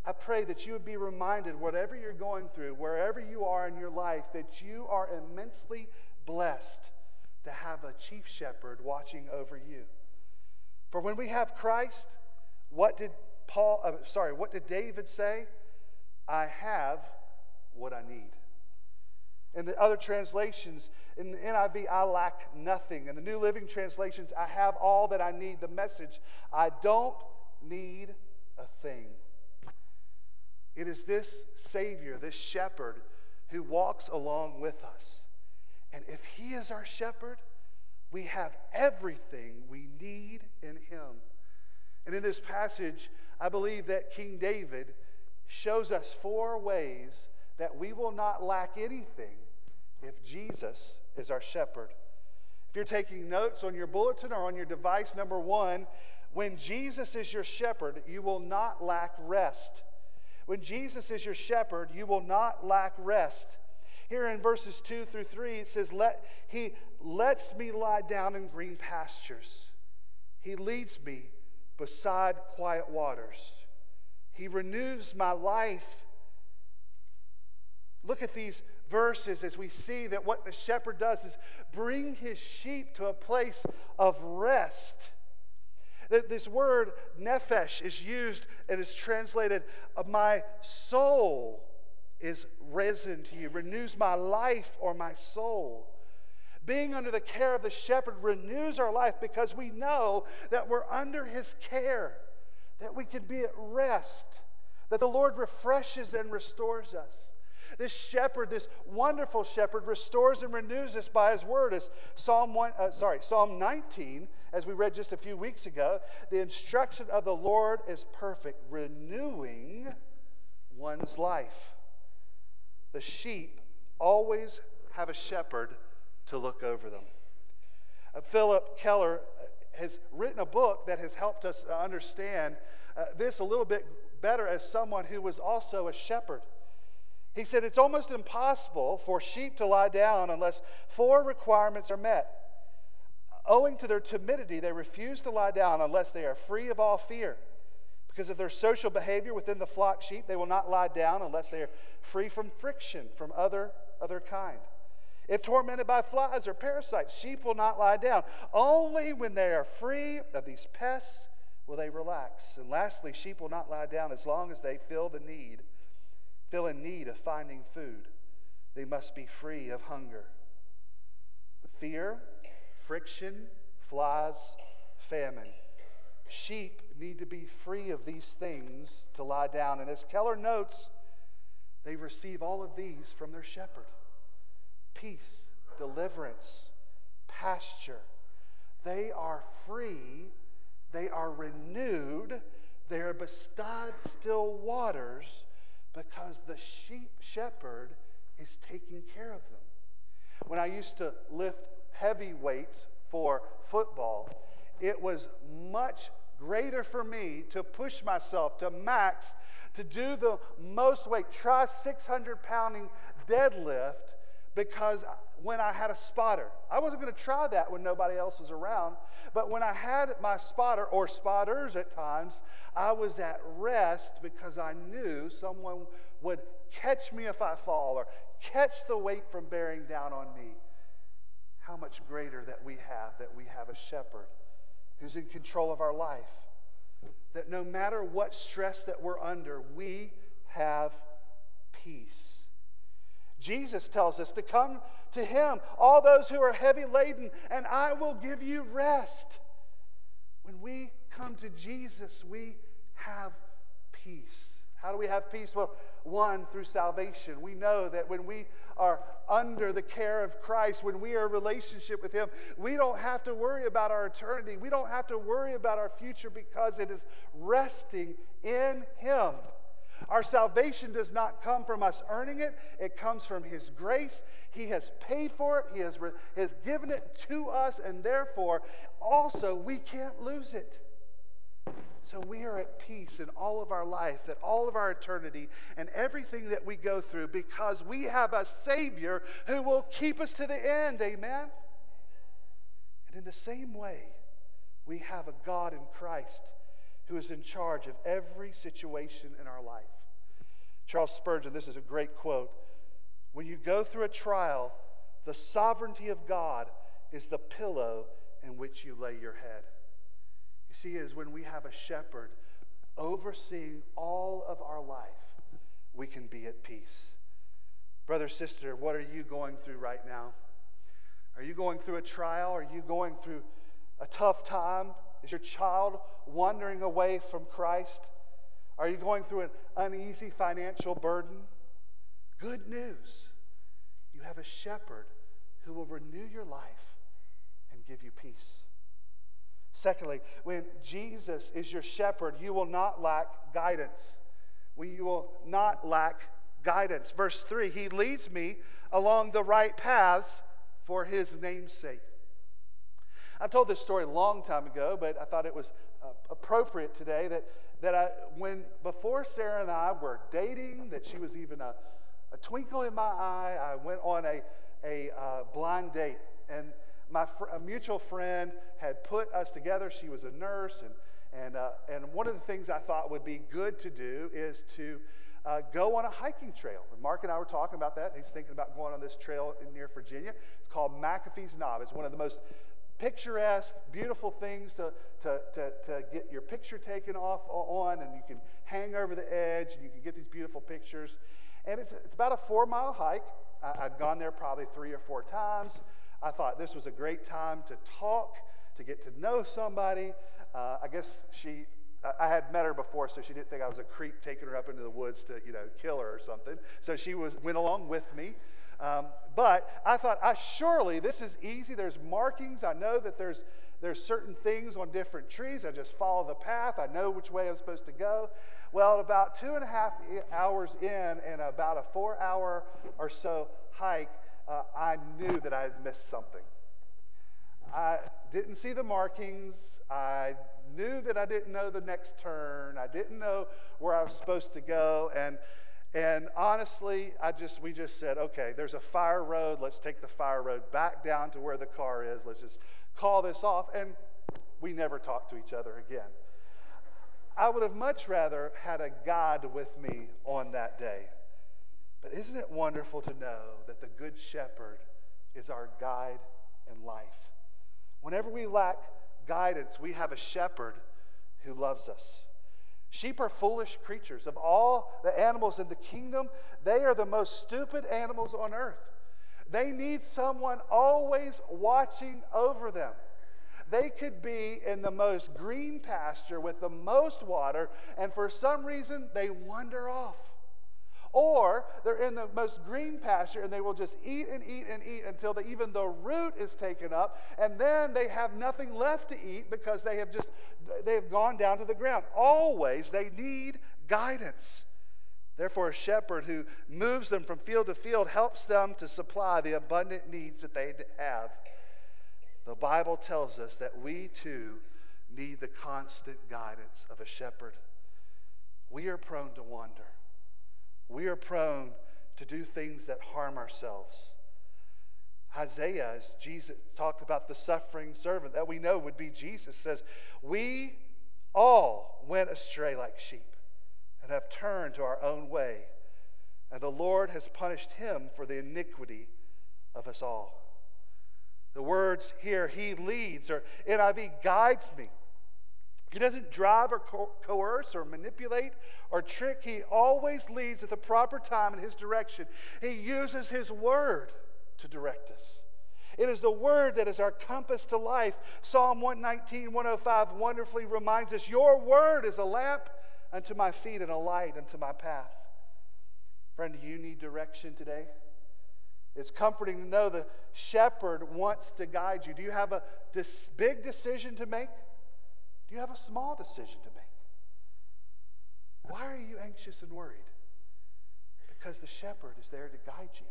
[0.07, 3.75] I pray that you would be reminded, whatever you're going through, wherever you are in
[3.75, 5.89] your life, that you are immensely
[6.25, 6.89] blessed
[7.43, 9.83] to have a chief shepherd watching over you.
[10.91, 12.07] For when we have Christ,
[12.69, 13.11] what did
[13.47, 15.45] Paul, uh, sorry, what did David say?
[16.25, 16.99] I have
[17.73, 18.31] what I need.
[19.55, 23.07] In the other translations, in the NIV, I lack nothing.
[23.07, 25.59] In the New Living Translations, I have all that I need.
[25.59, 26.21] The message,
[26.53, 27.15] I don't
[27.61, 28.13] need
[28.57, 29.07] a thing.
[30.77, 33.01] It is this Savior, this shepherd,
[33.49, 35.23] who walks along with us.
[35.91, 37.39] And if He is our shepherd,
[38.11, 41.17] we have everything we need in Him.
[42.05, 43.09] And in this passage,
[43.41, 44.93] I believe that King David
[45.47, 49.35] shows us four ways that we will not lack anything
[50.03, 51.89] if Jesus is our shepherd.
[52.69, 55.87] If you're taking notes on your bulletin or on your device, number one,
[56.33, 59.81] when Jesus is your shepherd, you will not lack rest.
[60.47, 63.47] When Jesus is your shepherd, you will not lack rest.
[64.09, 68.47] Here in verses 2 through 3, it says, Let, He lets me lie down in
[68.47, 69.65] green pastures.
[70.41, 71.23] He leads me
[71.77, 73.51] beside quiet waters.
[74.31, 75.85] He renews my life.
[78.05, 81.37] Look at these verses as we see that what the shepherd does is
[81.73, 83.65] bring his sheep to a place
[83.99, 84.95] of rest.
[86.09, 89.63] This word nephesh is used and is translated,
[89.95, 91.63] uh, My soul
[92.19, 95.87] is risen to you, renews my life or my soul.
[96.65, 100.89] Being under the care of the shepherd renews our life because we know that we're
[100.91, 102.17] under his care,
[102.79, 104.25] that we can be at rest,
[104.89, 107.27] that the Lord refreshes and restores us.
[107.77, 111.73] This shepherd, this wonderful shepherd, restores and renews us by his word.
[111.73, 115.99] As Psalm one, uh, sorry, Psalm 19, as we read just a few weeks ago,
[116.31, 119.87] the instruction of the Lord is perfect, renewing
[120.75, 121.75] one's life.
[122.93, 123.61] The sheep
[123.99, 124.61] always
[124.93, 125.75] have a shepherd
[126.27, 127.03] to look over them.
[128.15, 129.45] Uh, Phillip Keller uh,
[129.79, 132.55] has written a book that has helped us understand
[132.95, 133.85] uh, this a little bit
[134.21, 136.41] better as someone who was also a shepherd.
[137.37, 142.31] He said it's almost impossible for sheep to lie down unless four requirements are met.
[143.45, 146.97] Owing to their timidity, they refuse to lie down unless they are free of all
[146.97, 147.37] fear.
[148.07, 151.49] Because of their social behavior within the flock sheep, they will not lie down unless
[151.49, 151.69] they are
[152.01, 153.69] free from friction from other,
[154.01, 154.57] other kind.
[155.27, 158.23] If tormented by flies or parasites, sheep will not lie down.
[158.51, 161.27] Only when they are free of these pests
[161.67, 162.57] will they relax.
[162.57, 165.61] And lastly, sheep will not lie down as long as they feel the need
[166.49, 168.07] feel in need of finding food,
[168.75, 170.25] they must be free of hunger.
[171.79, 172.17] Fear,
[172.87, 173.33] friction,
[173.89, 174.55] flies,
[174.97, 175.49] famine.
[176.27, 179.79] Sheep need to be free of these things to lie down.
[179.79, 180.89] And as Keller notes,
[181.83, 183.85] they receive all of these from their shepherd
[184.93, 185.43] peace,
[185.77, 186.69] deliverance,
[187.27, 188.01] pasture.
[188.83, 190.31] They are free,
[190.91, 192.41] they are renewed,
[192.89, 195.43] they are beside still waters
[195.97, 197.89] because the sheep shepherd
[198.37, 199.59] is taking care of them.
[200.45, 201.59] When I used to lift
[201.91, 204.29] heavy weights for football,
[204.79, 205.27] it was
[205.71, 209.33] much greater for me to push myself to max,
[209.73, 212.89] to do the most weight, try 600 pounding
[213.27, 214.13] deadlift
[214.53, 215.03] because
[215.43, 218.51] when I had a spotter, I wasn't going to try that when nobody else was
[218.51, 218.95] around.
[219.33, 222.41] But when I had my spotter or spotters at times,
[222.75, 225.85] I was at rest because I knew someone
[226.21, 226.39] would
[226.71, 228.07] catch me if I fall or
[228.41, 230.55] catch the weight from bearing down on me.
[231.59, 234.27] How much greater that we have, that we have a shepherd
[234.99, 236.23] who's in control of our life.
[237.33, 240.11] That no matter what stress that we're under, we
[240.47, 240.91] have
[241.83, 242.36] peace.
[243.39, 244.79] Jesus tells us to come
[245.13, 249.39] to him, all those who are heavy laden, and I will give you rest.
[250.43, 252.57] When we come to Jesus, we
[252.95, 253.33] have
[253.91, 254.57] peace.
[254.75, 255.53] How do we have peace?
[255.55, 255.71] Well,
[256.03, 257.41] one, through salvation.
[257.41, 258.45] We know that when we
[258.77, 262.99] are under the care of Christ, when we are in relationship with Him, we don't
[262.99, 264.55] have to worry about our eternity.
[264.55, 268.13] We don't have to worry about our future because it is resting
[268.43, 269.31] in Him.
[270.09, 274.23] Our salvation does not come from us earning it, it comes from His grace.
[274.51, 278.61] He has paid for it, He has, re- has given it to us, and therefore,
[279.01, 280.79] also, we can't lose it.
[282.09, 285.49] So we are at peace in all of our life, that all of our eternity,
[285.75, 290.31] and everything that we go through because we have a Savior who will keep us
[290.33, 291.01] to the end.
[291.01, 291.47] Amen?
[293.09, 294.03] And in the same way,
[294.85, 296.43] we have a God in Christ
[297.07, 299.83] who is in charge of every situation in our life.
[300.85, 302.51] Charles Spurgeon, this is a great quote.
[303.33, 304.73] When you go through a trial,
[305.25, 306.67] the sovereignty of God
[307.11, 308.05] is the pillow
[308.43, 309.63] in which you lay your head.
[310.69, 312.31] You see, is when we have a shepherd
[312.97, 314.99] overseeing all of our life,
[315.93, 317.11] we can be at peace.
[318.05, 320.33] Brother, sister, what are you going through right now?
[321.35, 322.51] Are you going through a trial?
[322.51, 323.41] Are you going through
[323.99, 324.87] a tough time?
[325.23, 328.01] Is your child wandering away from Christ?
[328.77, 331.37] Are you going through an uneasy financial burden?
[332.39, 333.29] Good news.
[334.13, 335.07] You have a shepherd
[335.61, 336.61] who will renew your life
[337.71, 338.63] and give you peace.
[339.71, 344.17] Secondly, when Jesus is your shepherd, you will not lack guidance.
[344.75, 346.21] We you will not lack
[346.63, 347.11] guidance.
[347.11, 348.57] Verse 3 He leads me
[348.91, 350.41] along the right paths
[350.83, 352.01] for His name's sake.
[353.39, 355.71] I've told this story a long time ago, but I thought it was
[356.01, 357.45] uh, appropriate today that,
[357.81, 361.75] that I, when before Sarah and I were dating, that she was even a,
[362.33, 364.41] a twinkle in my eye, I went on a,
[364.83, 366.17] a uh, blind date.
[366.49, 366.67] And
[367.11, 369.91] my fr- a mutual friend had put us together.
[369.91, 373.23] She was a nurse, and, and, uh, and one of the things I thought would
[373.25, 374.99] be good to do is to
[375.45, 376.81] uh, go on a hiking trail.
[376.91, 378.13] And Mark and I were talking about that.
[378.17, 380.31] He's thinking about going on this trail near Virginia.
[380.59, 381.81] It's called McAfee's Knob.
[381.81, 382.39] It's one of the most
[382.97, 384.91] picturesque, beautiful things to,
[385.23, 389.33] to, to, to get your picture taken off on, and you can hang over the
[389.33, 391.15] edge, and you can get these beautiful pictures.
[391.65, 393.25] And it's, it's about a four mile hike.
[393.63, 395.73] I, I'd gone there probably three or four times.
[396.23, 398.35] I thought this was a great time to talk,
[398.77, 400.13] to get to know somebody.
[400.55, 401.65] Uh, I guess she,
[402.19, 404.55] I had met her before, so she didn't think I was a creep taking her
[404.55, 406.55] up into the woods to, you know, kill her or something.
[406.81, 408.33] So she was, went along with me.
[408.79, 409.05] Um,
[409.35, 411.73] but I thought, I surely this is easy.
[411.73, 412.63] There's markings.
[412.63, 413.43] I know that there's
[413.79, 415.63] there's certain things on different trees.
[415.63, 416.79] I just follow the path.
[416.79, 418.29] I know which way I'm supposed to go.
[418.71, 419.93] Well, about two and a half
[420.31, 422.63] hours in, and about a four hour
[422.97, 424.09] or so hike,
[424.47, 426.41] uh, I knew that I had missed something.
[427.73, 427.97] I
[428.31, 429.79] didn't see the markings.
[429.91, 430.33] I
[430.75, 432.77] knew that I didn't know the next turn.
[432.77, 433.47] I didn't know
[433.79, 435.11] where I was supposed to go.
[435.15, 435.37] And,
[435.93, 439.59] And honestly, I just we just said, okay, there's a fire road.
[439.61, 442.25] Let's take the fire road back down to where the car is.
[442.25, 442.59] Let's just
[442.95, 443.67] call this off.
[443.73, 443.91] And
[444.59, 446.09] we never talked to each other again.
[447.37, 451.03] I would have much rather had a God with me on that day.
[452.01, 454.79] But isn't it wonderful to know that the Good Shepherd
[455.35, 456.19] is our guide
[456.71, 457.03] in life?
[458.01, 458.77] Whenever we lack
[459.27, 460.75] guidance, we have a shepherd
[461.43, 462.21] who loves us.
[462.89, 464.27] Sheep are foolish creatures.
[464.27, 466.29] Of all the animals in the kingdom,
[466.63, 468.79] they are the most stupid animals on earth.
[469.49, 472.93] They need someone always watching over them.
[473.69, 478.65] They could be in the most green pasture with the most water, and for some
[478.65, 480.15] reason, they wander off.
[481.19, 484.83] Or they're in the most green pasture and they will just eat and eat and
[484.83, 489.09] eat until the, even the root is taken up, and then they have nothing left
[489.09, 490.29] to eat because they have just
[490.85, 492.03] they have gone down to the ground.
[492.15, 493.57] Always they need
[493.87, 494.65] guidance.
[495.37, 499.53] Therefore, a shepherd who moves them from field to field helps them to supply the
[499.53, 501.31] abundant needs that they have.
[502.45, 504.59] The Bible tells us that we too
[505.15, 507.53] need the constant guidance of a shepherd.
[508.69, 509.96] We are prone to wander.
[510.89, 511.71] We are prone
[512.17, 514.13] to do things that harm ourselves.
[515.37, 519.83] Isaiah, as Jesus talked about the suffering servant that we know would be Jesus, says,
[520.21, 520.79] We
[521.35, 523.35] all went astray like sheep
[524.01, 525.65] and have turned to our own way,
[526.51, 529.07] and the Lord has punished him for the iniquity
[529.75, 530.47] of us all.
[531.53, 534.89] The words here, He leads, or NIV, guides me.
[535.91, 538.53] He doesn't drive or co- coerce or manipulate
[538.91, 539.39] or trick.
[539.41, 542.25] He always leads at the proper time in His direction.
[542.61, 544.11] He uses His word
[544.57, 545.43] to direct us.
[545.97, 548.15] It is the word that is our compass to life.
[548.41, 552.69] Psalm 119, 105 wonderfully reminds us Your word is a lamp
[553.13, 555.11] unto my feet and a light unto my path.
[556.35, 557.85] Friend, do you need direction today?
[558.95, 562.13] It's comforting to know the shepherd wants to guide you.
[562.13, 562.61] Do you have a
[562.93, 564.49] dis- big decision to make?
[565.47, 566.83] Do you have a small decision to make?
[568.63, 569.99] Why are you anxious and worried?
[571.29, 573.07] Because the shepherd is there to guide you.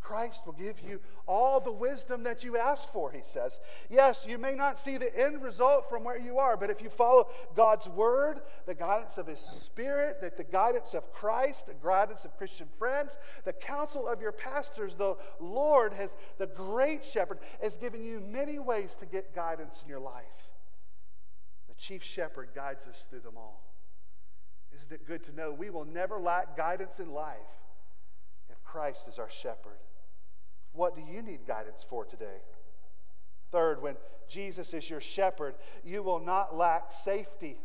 [0.00, 3.60] Christ will give you all the wisdom that you ask for, he says.
[3.90, 6.88] Yes, you may not see the end result from where you are, but if you
[6.88, 12.24] follow God's word, the guidance of his spirit, that the guidance of Christ, the guidance
[12.24, 17.76] of Christian friends, the counsel of your pastors, the Lord has, the great shepherd, has
[17.76, 20.47] given you many ways to get guidance in your life.
[21.78, 23.62] Chief shepherd guides us through them all.
[24.74, 27.36] Isn't it good to know we will never lack guidance in life
[28.50, 29.78] if Christ is our shepherd?
[30.72, 32.42] What do you need guidance for today?
[33.50, 33.96] Third, when
[34.28, 35.54] Jesus is your shepherd,
[35.84, 37.58] you will not lack safety.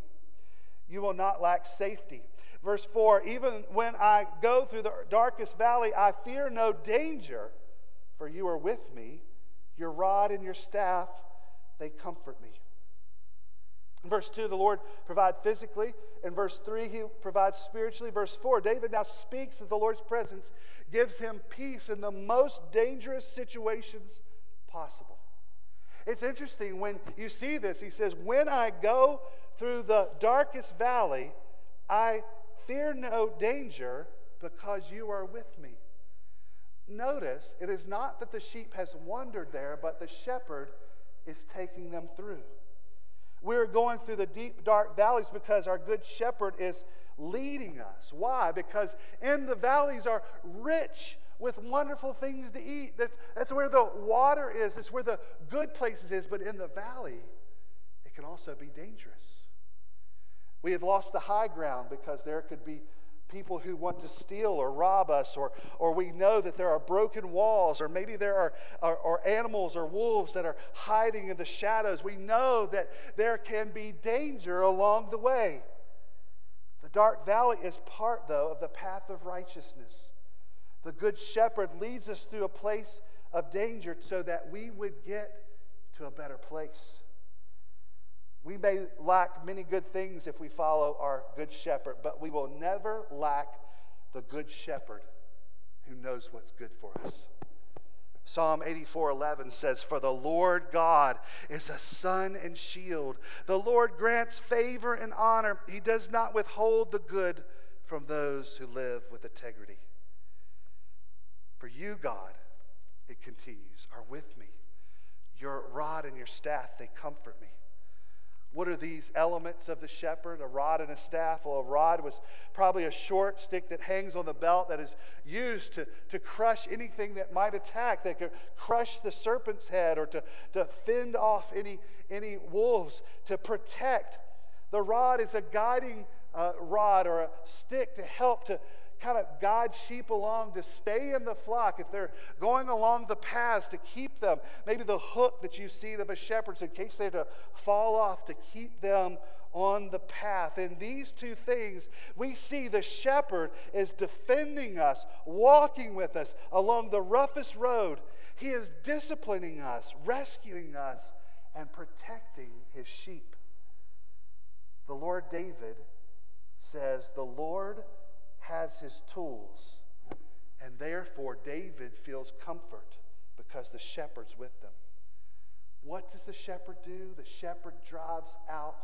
[0.88, 2.22] You will not lack safety.
[2.64, 7.50] Verse 4 Even when I go through the darkest valley, I fear no danger,
[8.18, 9.22] for you are with me.
[9.78, 11.10] Your rod and your staff,
[11.80, 12.50] they comfort me.
[14.04, 15.94] In verse 2, the Lord provides physically.
[16.24, 18.12] In verse 3, he provides spiritually.
[18.12, 20.52] Verse 4, David now speaks that the Lord's presence
[20.92, 24.22] gives him peace in the most dangerous situations
[24.68, 25.18] possible.
[26.06, 27.80] It's interesting when you see this.
[27.80, 29.22] He says, When I go
[29.58, 31.32] through the darkest valley,
[31.90, 32.24] I
[32.68, 34.08] fear no danger
[34.42, 35.78] because you are with me.
[36.88, 40.70] Notice, it is not that the sheep has wandered there, but the shepherd
[41.26, 42.42] is taking them through.
[43.44, 46.86] We're going through the deep, dark valleys because our good shepherd is
[47.18, 48.12] leading us.
[48.12, 48.52] Why?
[48.52, 52.98] Because in the valleys are rich with wonderful things to eat.
[52.98, 55.20] That's, that's where the water is, it's where the
[55.50, 56.26] good places is.
[56.26, 57.20] But in the valley,
[58.06, 59.44] it can also be dangerous.
[60.62, 62.82] We have lost the high ground because there could be
[63.34, 66.80] people who want to steal or rob us, or, or we know that there are
[66.80, 71.38] broken walls, or maybe there are, are, are, animals or wolves that are hiding in
[71.38, 72.04] the shadows.
[72.04, 75.64] We know that there can be danger along the way.
[76.84, 80.10] The dark valley is part, though, of the path of righteousness.
[80.84, 85.32] The Good Shepherd leads us through a place of danger so that we would get
[85.98, 87.03] to a better place.
[88.44, 92.50] We may lack many good things if we follow our good shepherd, but we will
[92.60, 93.48] never lack
[94.14, 95.02] the good shepherd
[95.88, 97.28] who knows what's good for us.
[98.26, 101.20] Psalm 84:11 says, "For the Lord God
[101.50, 103.18] is a sun and shield.
[103.46, 105.60] The Lord grants favor and honor.
[105.68, 107.44] He does not withhold the good
[107.86, 109.80] from those who live with integrity."
[111.58, 112.38] For you, God,
[113.08, 114.50] it continues, are with me.
[115.36, 117.50] Your rod and your staff, they comfort me.
[118.54, 120.40] What are these elements of the shepherd?
[120.40, 121.42] A rod and a staff.
[121.44, 122.22] Well, a rod was
[122.54, 124.96] probably a short stick that hangs on the belt that is
[125.26, 130.06] used to, to crush anything that might attack, that could crush the serpent's head or
[130.06, 130.24] to,
[130.54, 131.80] to fend off any,
[132.12, 134.20] any wolves, to protect.
[134.70, 138.60] The rod is a guiding uh, rod or a stick to help to
[139.04, 141.80] kind of guide sheep along to stay in the flock.
[141.80, 145.96] If they're going along the paths to keep them, maybe the hook that you see
[145.96, 149.18] them as shepherd's in case they're to fall off to keep them
[149.52, 150.58] on the path.
[150.58, 156.90] In these two things, we see the shepherd is defending us, walking with us along
[156.90, 158.00] the roughest road.
[158.36, 161.12] He is disciplining us, rescuing us,
[161.56, 163.36] and protecting his sheep.
[164.88, 165.76] The Lord David
[166.60, 167.84] says, The Lord
[168.50, 169.80] has his tools,
[170.64, 172.98] and therefore David feels comfort
[173.38, 174.72] because the shepherd's with them.
[175.84, 177.10] What does the shepherd do?
[177.18, 178.76] The shepherd drives out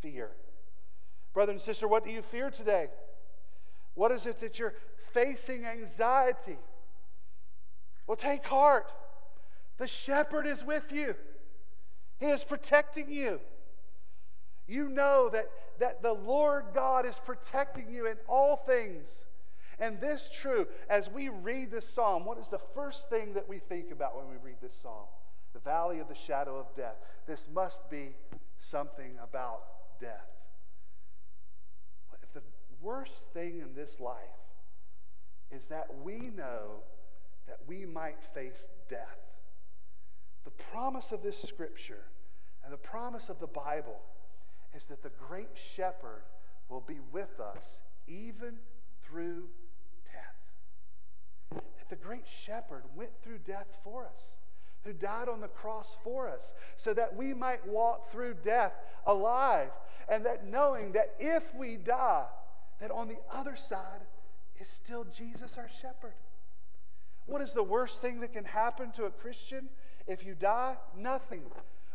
[0.00, 0.30] fear.
[1.32, 2.88] Brother and sister, what do you fear today?
[3.94, 4.74] What is it that you're
[5.12, 6.58] facing anxiety?
[8.06, 8.90] Well, take heart.
[9.78, 11.14] The shepherd is with you,
[12.18, 13.40] he is protecting you.
[14.68, 15.50] You know that,
[15.80, 19.08] that the Lord God is protecting you in all things.
[19.80, 23.58] And this true, as we read this psalm, what is the first thing that we
[23.58, 25.06] think about when we read this psalm?
[25.54, 26.96] The valley of the shadow of death.
[27.26, 28.10] This must be
[28.58, 29.62] something about
[30.00, 30.28] death.
[32.22, 32.42] If the
[32.82, 34.16] worst thing in this life
[35.50, 36.82] is that we know
[37.46, 39.18] that we might face death,
[40.44, 42.04] the promise of this scripture
[42.64, 44.00] and the promise of the Bible
[44.78, 46.22] is that the great shepherd
[46.68, 48.54] will be with us even
[49.02, 49.42] through
[50.12, 51.62] death.
[51.78, 54.36] That the great shepherd went through death for us,
[54.84, 58.72] who died on the cross for us, so that we might walk through death
[59.04, 59.70] alive,
[60.08, 62.26] and that knowing that if we die,
[62.80, 64.06] that on the other side
[64.60, 66.14] is still Jesus our shepherd.
[67.26, 69.70] What is the worst thing that can happen to a Christian
[70.06, 70.76] if you die?
[70.96, 71.42] Nothing.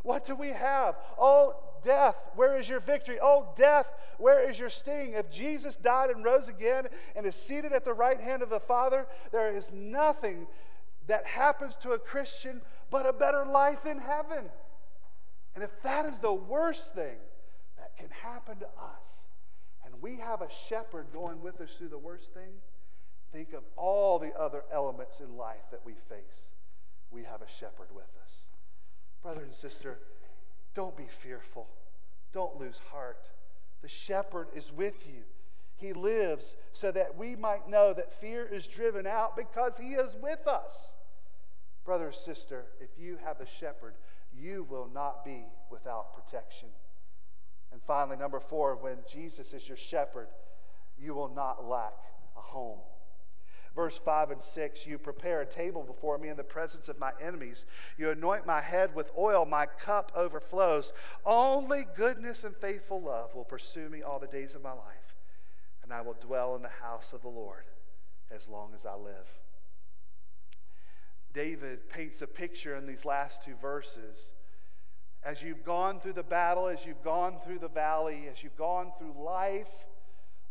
[0.04, 0.96] What do we have?
[1.18, 3.18] Oh, death, where is your victory?
[3.22, 3.88] Oh, death,
[4.18, 5.14] where is your sting?
[5.14, 8.60] If Jesus died and rose again and is seated at the right hand of the
[8.60, 10.48] Father, there is nothing
[11.08, 14.46] that happens to a Christian but a better life in heaven.
[15.56, 17.18] And if that is the worst thing
[17.78, 19.28] that can happen to us,
[19.86, 22.62] and we have a shepherd going with us through the worst thing,
[23.32, 26.50] think of all the other elements in life that we face.
[27.12, 28.43] We have a shepherd with us.
[29.24, 30.00] Brother and sister,
[30.76, 31.68] don't be fearful.
[32.34, 33.30] Don't lose heart.
[33.82, 35.24] The shepherd is with you.
[35.76, 40.16] He lives so that we might know that fear is driven out because he is
[40.22, 40.92] with us.
[41.86, 43.96] Brother or sister, if you have a shepherd,
[44.38, 46.70] you will not be without protection.
[47.72, 50.28] And finally, number four, when Jesus is your shepherd,
[50.98, 51.94] you will not lack
[52.38, 52.80] a home.
[53.76, 57.12] Verse 5 and 6 You prepare a table before me in the presence of my
[57.22, 57.66] enemies.
[57.98, 60.94] You anoint my head with oil, my cup overflows.
[61.26, 65.16] Only goodness and faithful love will pursue me all the days of my life,
[65.82, 67.64] and I will dwell in the house of the Lord
[68.32, 69.28] as long as I live.
[71.34, 74.32] David paints a picture in these last two verses.
[75.24, 78.92] As you've gone through the battle, as you've gone through the valley, as you've gone
[79.00, 79.72] through life,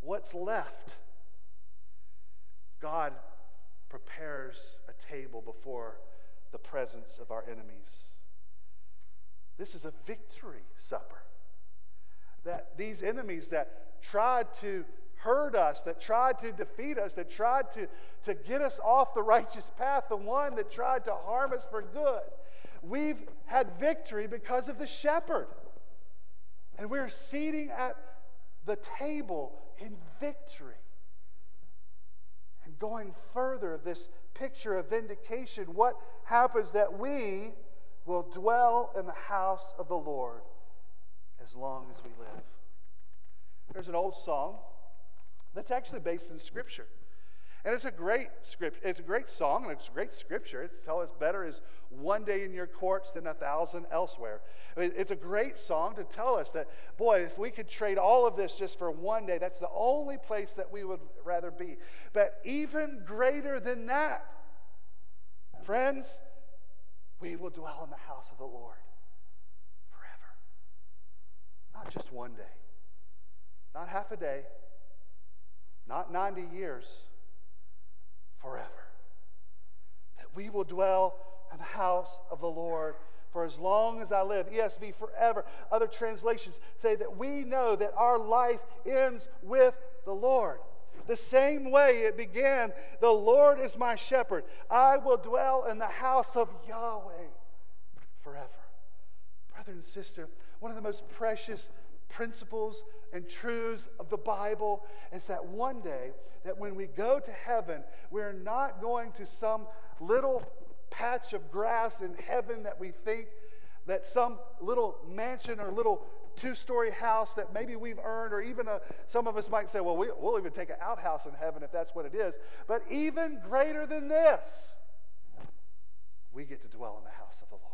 [0.01, 0.97] what's left?
[2.83, 3.12] God
[3.89, 4.57] prepares
[4.89, 5.99] a table before
[6.51, 8.11] the presence of our enemies.
[9.57, 11.22] This is a victory supper.
[12.45, 17.70] That these enemies that tried to hurt us, that tried to defeat us, that tried
[17.72, 17.87] to,
[18.24, 21.83] to get us off the righteous path, the one that tried to harm us for
[21.83, 22.22] good,
[22.83, 25.47] we've had victory because of the shepherd.
[26.76, 27.97] And we're seating at
[28.66, 30.74] the table in victory
[32.83, 37.53] going further, this picture of vindication, what happens that we
[38.05, 40.43] will dwell in the house of the Lord
[41.41, 42.43] as long as we live.
[43.72, 44.57] There's an old song
[45.55, 46.89] that's actually based in Scripture.
[47.64, 48.80] And it's a great script.
[48.84, 50.62] It's a great song and it's a great scripture.
[50.62, 51.60] It's tell us better is
[51.90, 54.40] one day in your courts than a thousand elsewhere.
[54.76, 56.66] It's a great song to tell us that,
[56.97, 60.16] boy, if we could trade all of this just for one day, that's the only
[60.18, 61.76] place that we would rather be.
[62.12, 64.26] But even greater than that,
[65.64, 66.18] friends,
[67.20, 68.78] we will dwell in the house of the Lord
[69.89, 70.34] forever.
[71.74, 72.43] Not just one day,
[73.72, 74.40] not half a day,
[75.86, 77.02] not 90 years
[78.43, 78.66] forever.
[80.19, 81.14] That we will dwell
[81.52, 82.97] in the house of the Lord
[83.32, 84.51] for as long as I live.
[84.51, 85.44] ESV, forever.
[85.70, 89.74] Other translations say that we know that our life ends with
[90.05, 90.59] the Lord.
[91.06, 94.44] The same way it began the Lord is my shepherd.
[94.70, 97.28] I will dwell in the house of Yahweh
[98.23, 98.47] forever.
[99.55, 100.28] Brother and sister,
[100.60, 101.69] one of the most precious
[102.12, 102.82] principles
[103.12, 106.10] and truths of the Bible is that one day,
[106.44, 109.66] that when we go to heaven, we're not going to some
[110.01, 110.43] little
[110.90, 113.26] patch of grass in heaven that we think
[113.86, 116.02] that some little mansion or little
[116.36, 119.80] two story house that maybe we've earned, or even a, some of us might say,
[119.80, 122.34] well, we, will even take an outhouse in heaven if that's what it is.
[122.66, 124.74] But even greater than this,
[126.32, 127.68] we get to dwell in the house of the Lord.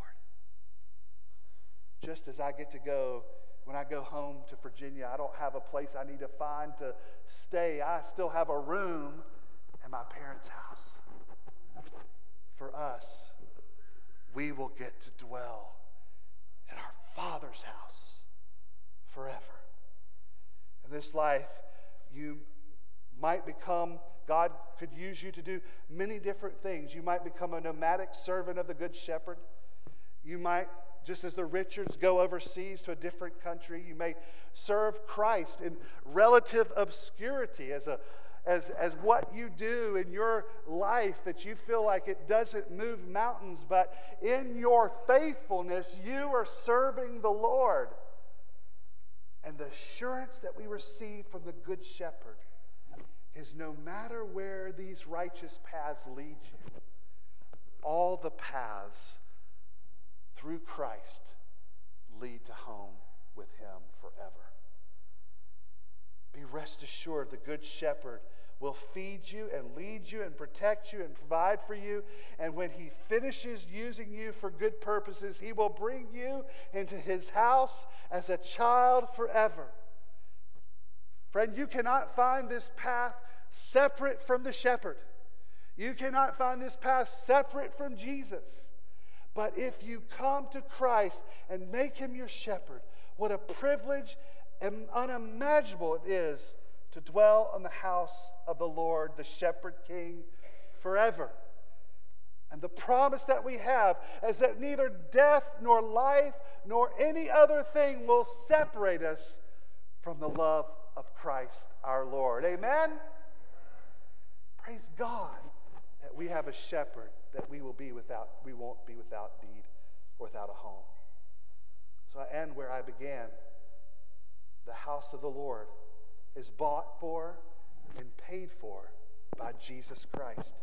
[2.05, 3.25] Just as I get to go
[3.69, 6.73] when I go home to Virginia, I don't have a place I need to find
[6.79, 6.95] to
[7.27, 7.83] stay.
[7.83, 9.13] I still have a room
[9.85, 11.85] at my parents' house.
[12.57, 13.05] For us,
[14.33, 15.77] we will get to dwell
[16.73, 18.21] in our Father's house
[19.13, 19.37] forever.
[20.87, 21.51] In this life,
[22.11, 22.39] you
[23.21, 26.95] might become, God could use you to do many different things.
[26.95, 29.37] You might become a nomadic servant of the Good Shepherd.
[30.25, 30.69] You might
[31.09, 34.15] just as the Richards go overseas to a different country, you may
[34.53, 35.75] serve Christ in
[36.05, 37.99] relative obscurity as, a,
[38.47, 43.09] as, as what you do in your life that you feel like it doesn't move
[43.09, 47.89] mountains, but in your faithfulness, you are serving the Lord.
[49.45, 52.37] And the assurance that we receive from the Good Shepherd
[53.35, 56.81] is no matter where these righteous paths lead you,
[57.83, 59.21] all the paths
[60.39, 61.23] through Christ
[62.21, 62.95] lead to home
[63.35, 64.33] with Him forever.
[66.33, 68.21] Be rest assured the Good Shepherd
[68.61, 72.03] will feed you and lead you and protect you and provide for you.
[72.39, 77.29] And when He finishes using you for good purposes, He will bring you into His
[77.29, 79.67] house as a child forever.
[81.31, 83.15] Friend, you cannot find this path
[83.51, 84.97] separate from the shepherd.
[85.77, 88.68] You cannot find this path separate from Jesus.
[89.39, 92.81] But if you come to Christ and make him your shepherd,
[93.19, 94.17] what a privilege
[94.61, 96.57] and unimaginable it is
[96.91, 100.25] to dwell in the house of the Lord, the shepherd king,
[100.81, 101.31] forever.
[102.51, 103.99] And the promise that we have
[104.29, 106.35] is that neither death nor life
[106.67, 109.39] nor any other thing will separate us
[110.01, 110.67] from the love
[110.97, 112.45] of Christ our Lord.
[112.45, 112.91] Amen?
[114.65, 115.39] Praise God
[116.03, 119.65] that we have a shepherd that we will be without, we won't be without need
[120.19, 120.85] or without a home.
[122.13, 123.27] So I end where I began.
[124.67, 125.67] The house of the Lord
[126.37, 127.39] is bought for
[127.99, 128.91] and paid for
[129.39, 130.55] by Jesus Christ.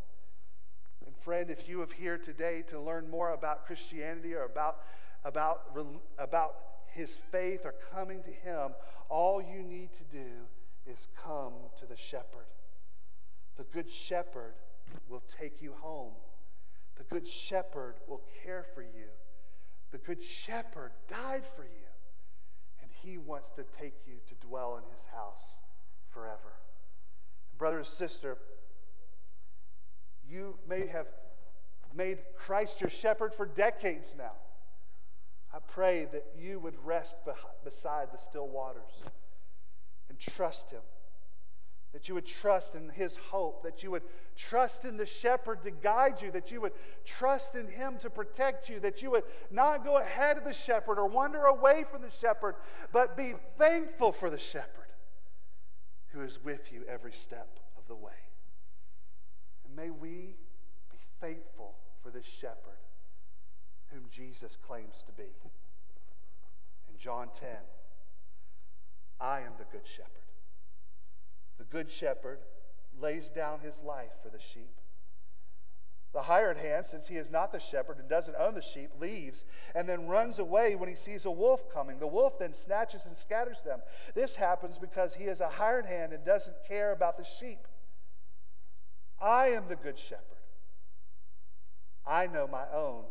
[1.05, 4.77] And friend, if you have here today to learn more about Christianity or about,
[5.23, 5.77] about,
[6.17, 6.55] about
[6.87, 8.71] his faith or coming to him,
[9.09, 10.27] all you need to do
[10.87, 12.47] is come to the shepherd.
[13.57, 14.53] The good shepherd
[15.09, 16.13] will take you home.
[16.97, 19.09] The Good Shepherd will care for you.
[19.91, 21.87] The Good Shepherd died for you,
[22.81, 25.43] and He wants to take you to dwell in His house
[26.09, 26.53] forever.
[27.57, 28.37] Brother and sister,
[30.29, 31.07] you may have
[31.93, 34.33] made Christ your shepherd for decades now.
[35.53, 37.15] I pray that you would rest
[37.63, 39.03] beside the still waters
[40.09, 40.81] and trust Him
[41.95, 44.01] that you would trust in his hope, that you would
[44.35, 46.73] trust in the shepherd to guide you, that you would
[47.05, 50.99] trust in him to protect you, that you would not go ahead of the shepherd
[50.99, 52.55] or wander away from the shepherd,
[52.91, 54.91] but be thankful for the shepherd
[56.07, 58.11] who is with you every step of the way.
[59.65, 60.35] And may we
[60.91, 62.81] be thankful for this shepherd
[63.93, 65.31] whom Jesus claims to be.
[66.91, 67.47] In John 10,
[69.21, 70.24] I am the good shepherd.
[71.57, 72.39] The good shepherd
[72.99, 74.75] lays down his life for the sheep.
[76.13, 79.43] The hired hand, since he is not the shepherd and doesn't own the sheep, leaves
[79.75, 81.99] and then runs away when he sees a wolf coming.
[81.99, 83.81] The wolf then snatches and scatters them.
[84.13, 87.67] This happens because he is a hired hand and doesn't care about the sheep.
[89.21, 90.23] I am the good shepherd.
[92.07, 93.03] I know my own,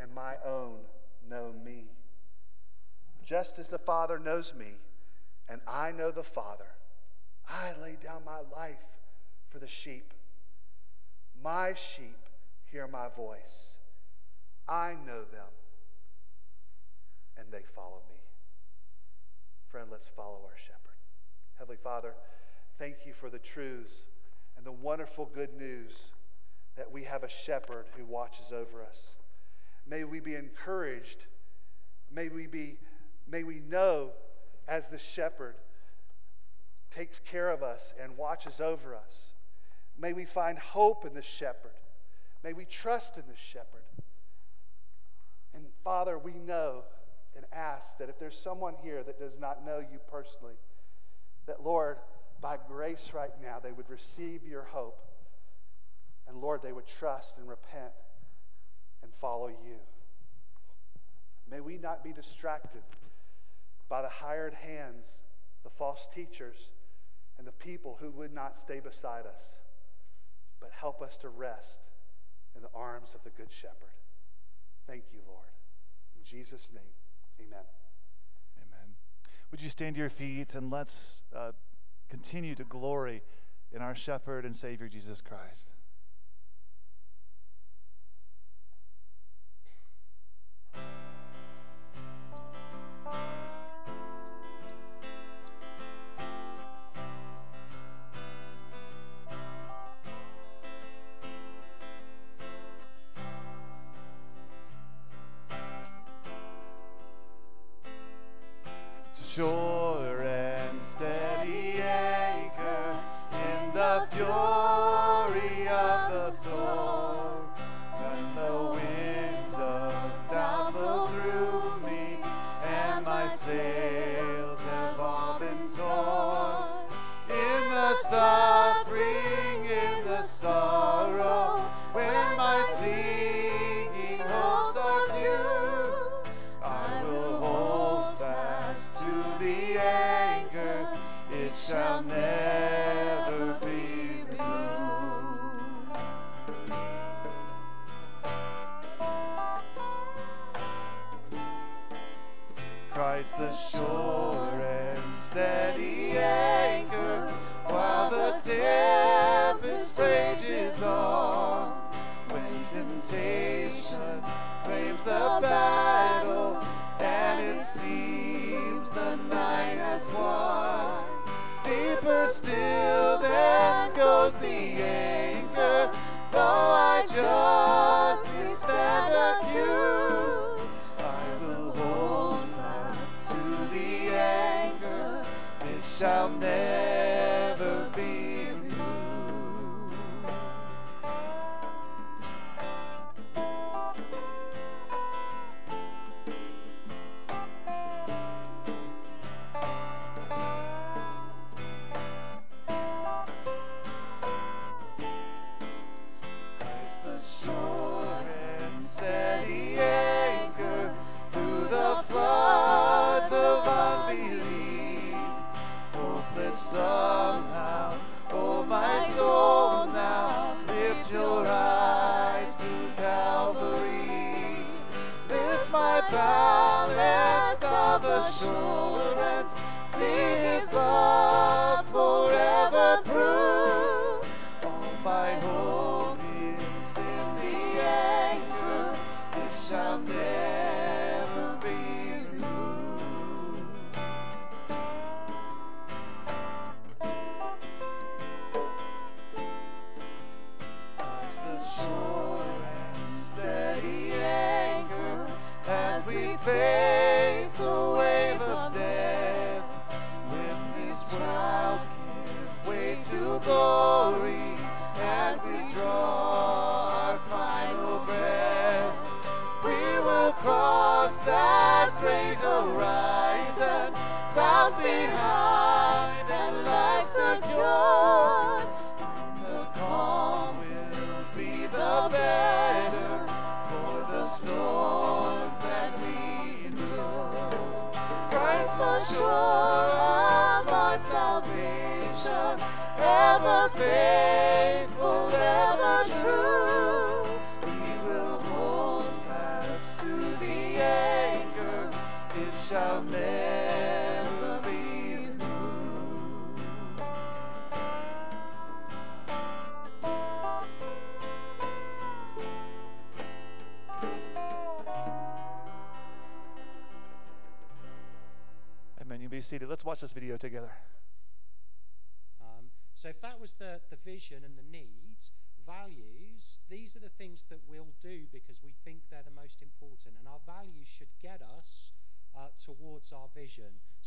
[0.00, 0.78] and my own
[1.28, 1.84] know me.
[3.22, 4.76] Just as the Father knows me,
[5.50, 6.77] and I know the Father
[7.48, 8.76] I lay down my life
[9.48, 10.12] for the sheep.
[11.42, 12.18] My sheep
[12.70, 13.72] hear my voice.
[14.68, 15.48] I know them,
[17.38, 18.16] and they follow me.
[19.68, 20.96] Friend, let's follow our shepherd.
[21.58, 22.14] Heavenly Father,
[22.78, 24.04] thank you for the truths
[24.56, 26.12] and the wonderful good news
[26.76, 29.16] that we have a shepherd who watches over us.
[29.86, 31.24] May we be encouraged.
[32.10, 32.78] May we be
[33.26, 34.10] may we know
[34.66, 35.54] as the shepherd
[36.90, 39.30] takes care of us and watches over us.
[39.98, 41.72] May we find hope in the shepherd.
[42.44, 43.82] May we trust in the shepherd.
[45.54, 46.84] And Father, we know
[47.36, 50.54] and ask that if there's someone here that does not know you personally,
[51.46, 51.98] that Lord,
[52.40, 54.98] by grace right now, they would receive your hope.
[56.28, 57.92] And Lord, they would trust and repent
[59.02, 59.78] and follow you.
[61.50, 62.82] May we not be distracted
[63.88, 65.06] by the hired hands,
[65.64, 66.56] the false teachers,
[67.38, 69.54] and the people who would not stay beside us,
[70.60, 71.78] but help us to rest
[72.56, 73.94] in the arms of the Good Shepherd.
[74.86, 75.46] Thank you, Lord.
[76.16, 76.82] In Jesus' name,
[77.40, 77.64] amen.
[78.56, 78.94] Amen.
[79.50, 81.52] Would you stand to your feet and let's uh,
[82.08, 83.22] continue to glory
[83.72, 85.70] in our Shepherd and Savior Jesus Christ?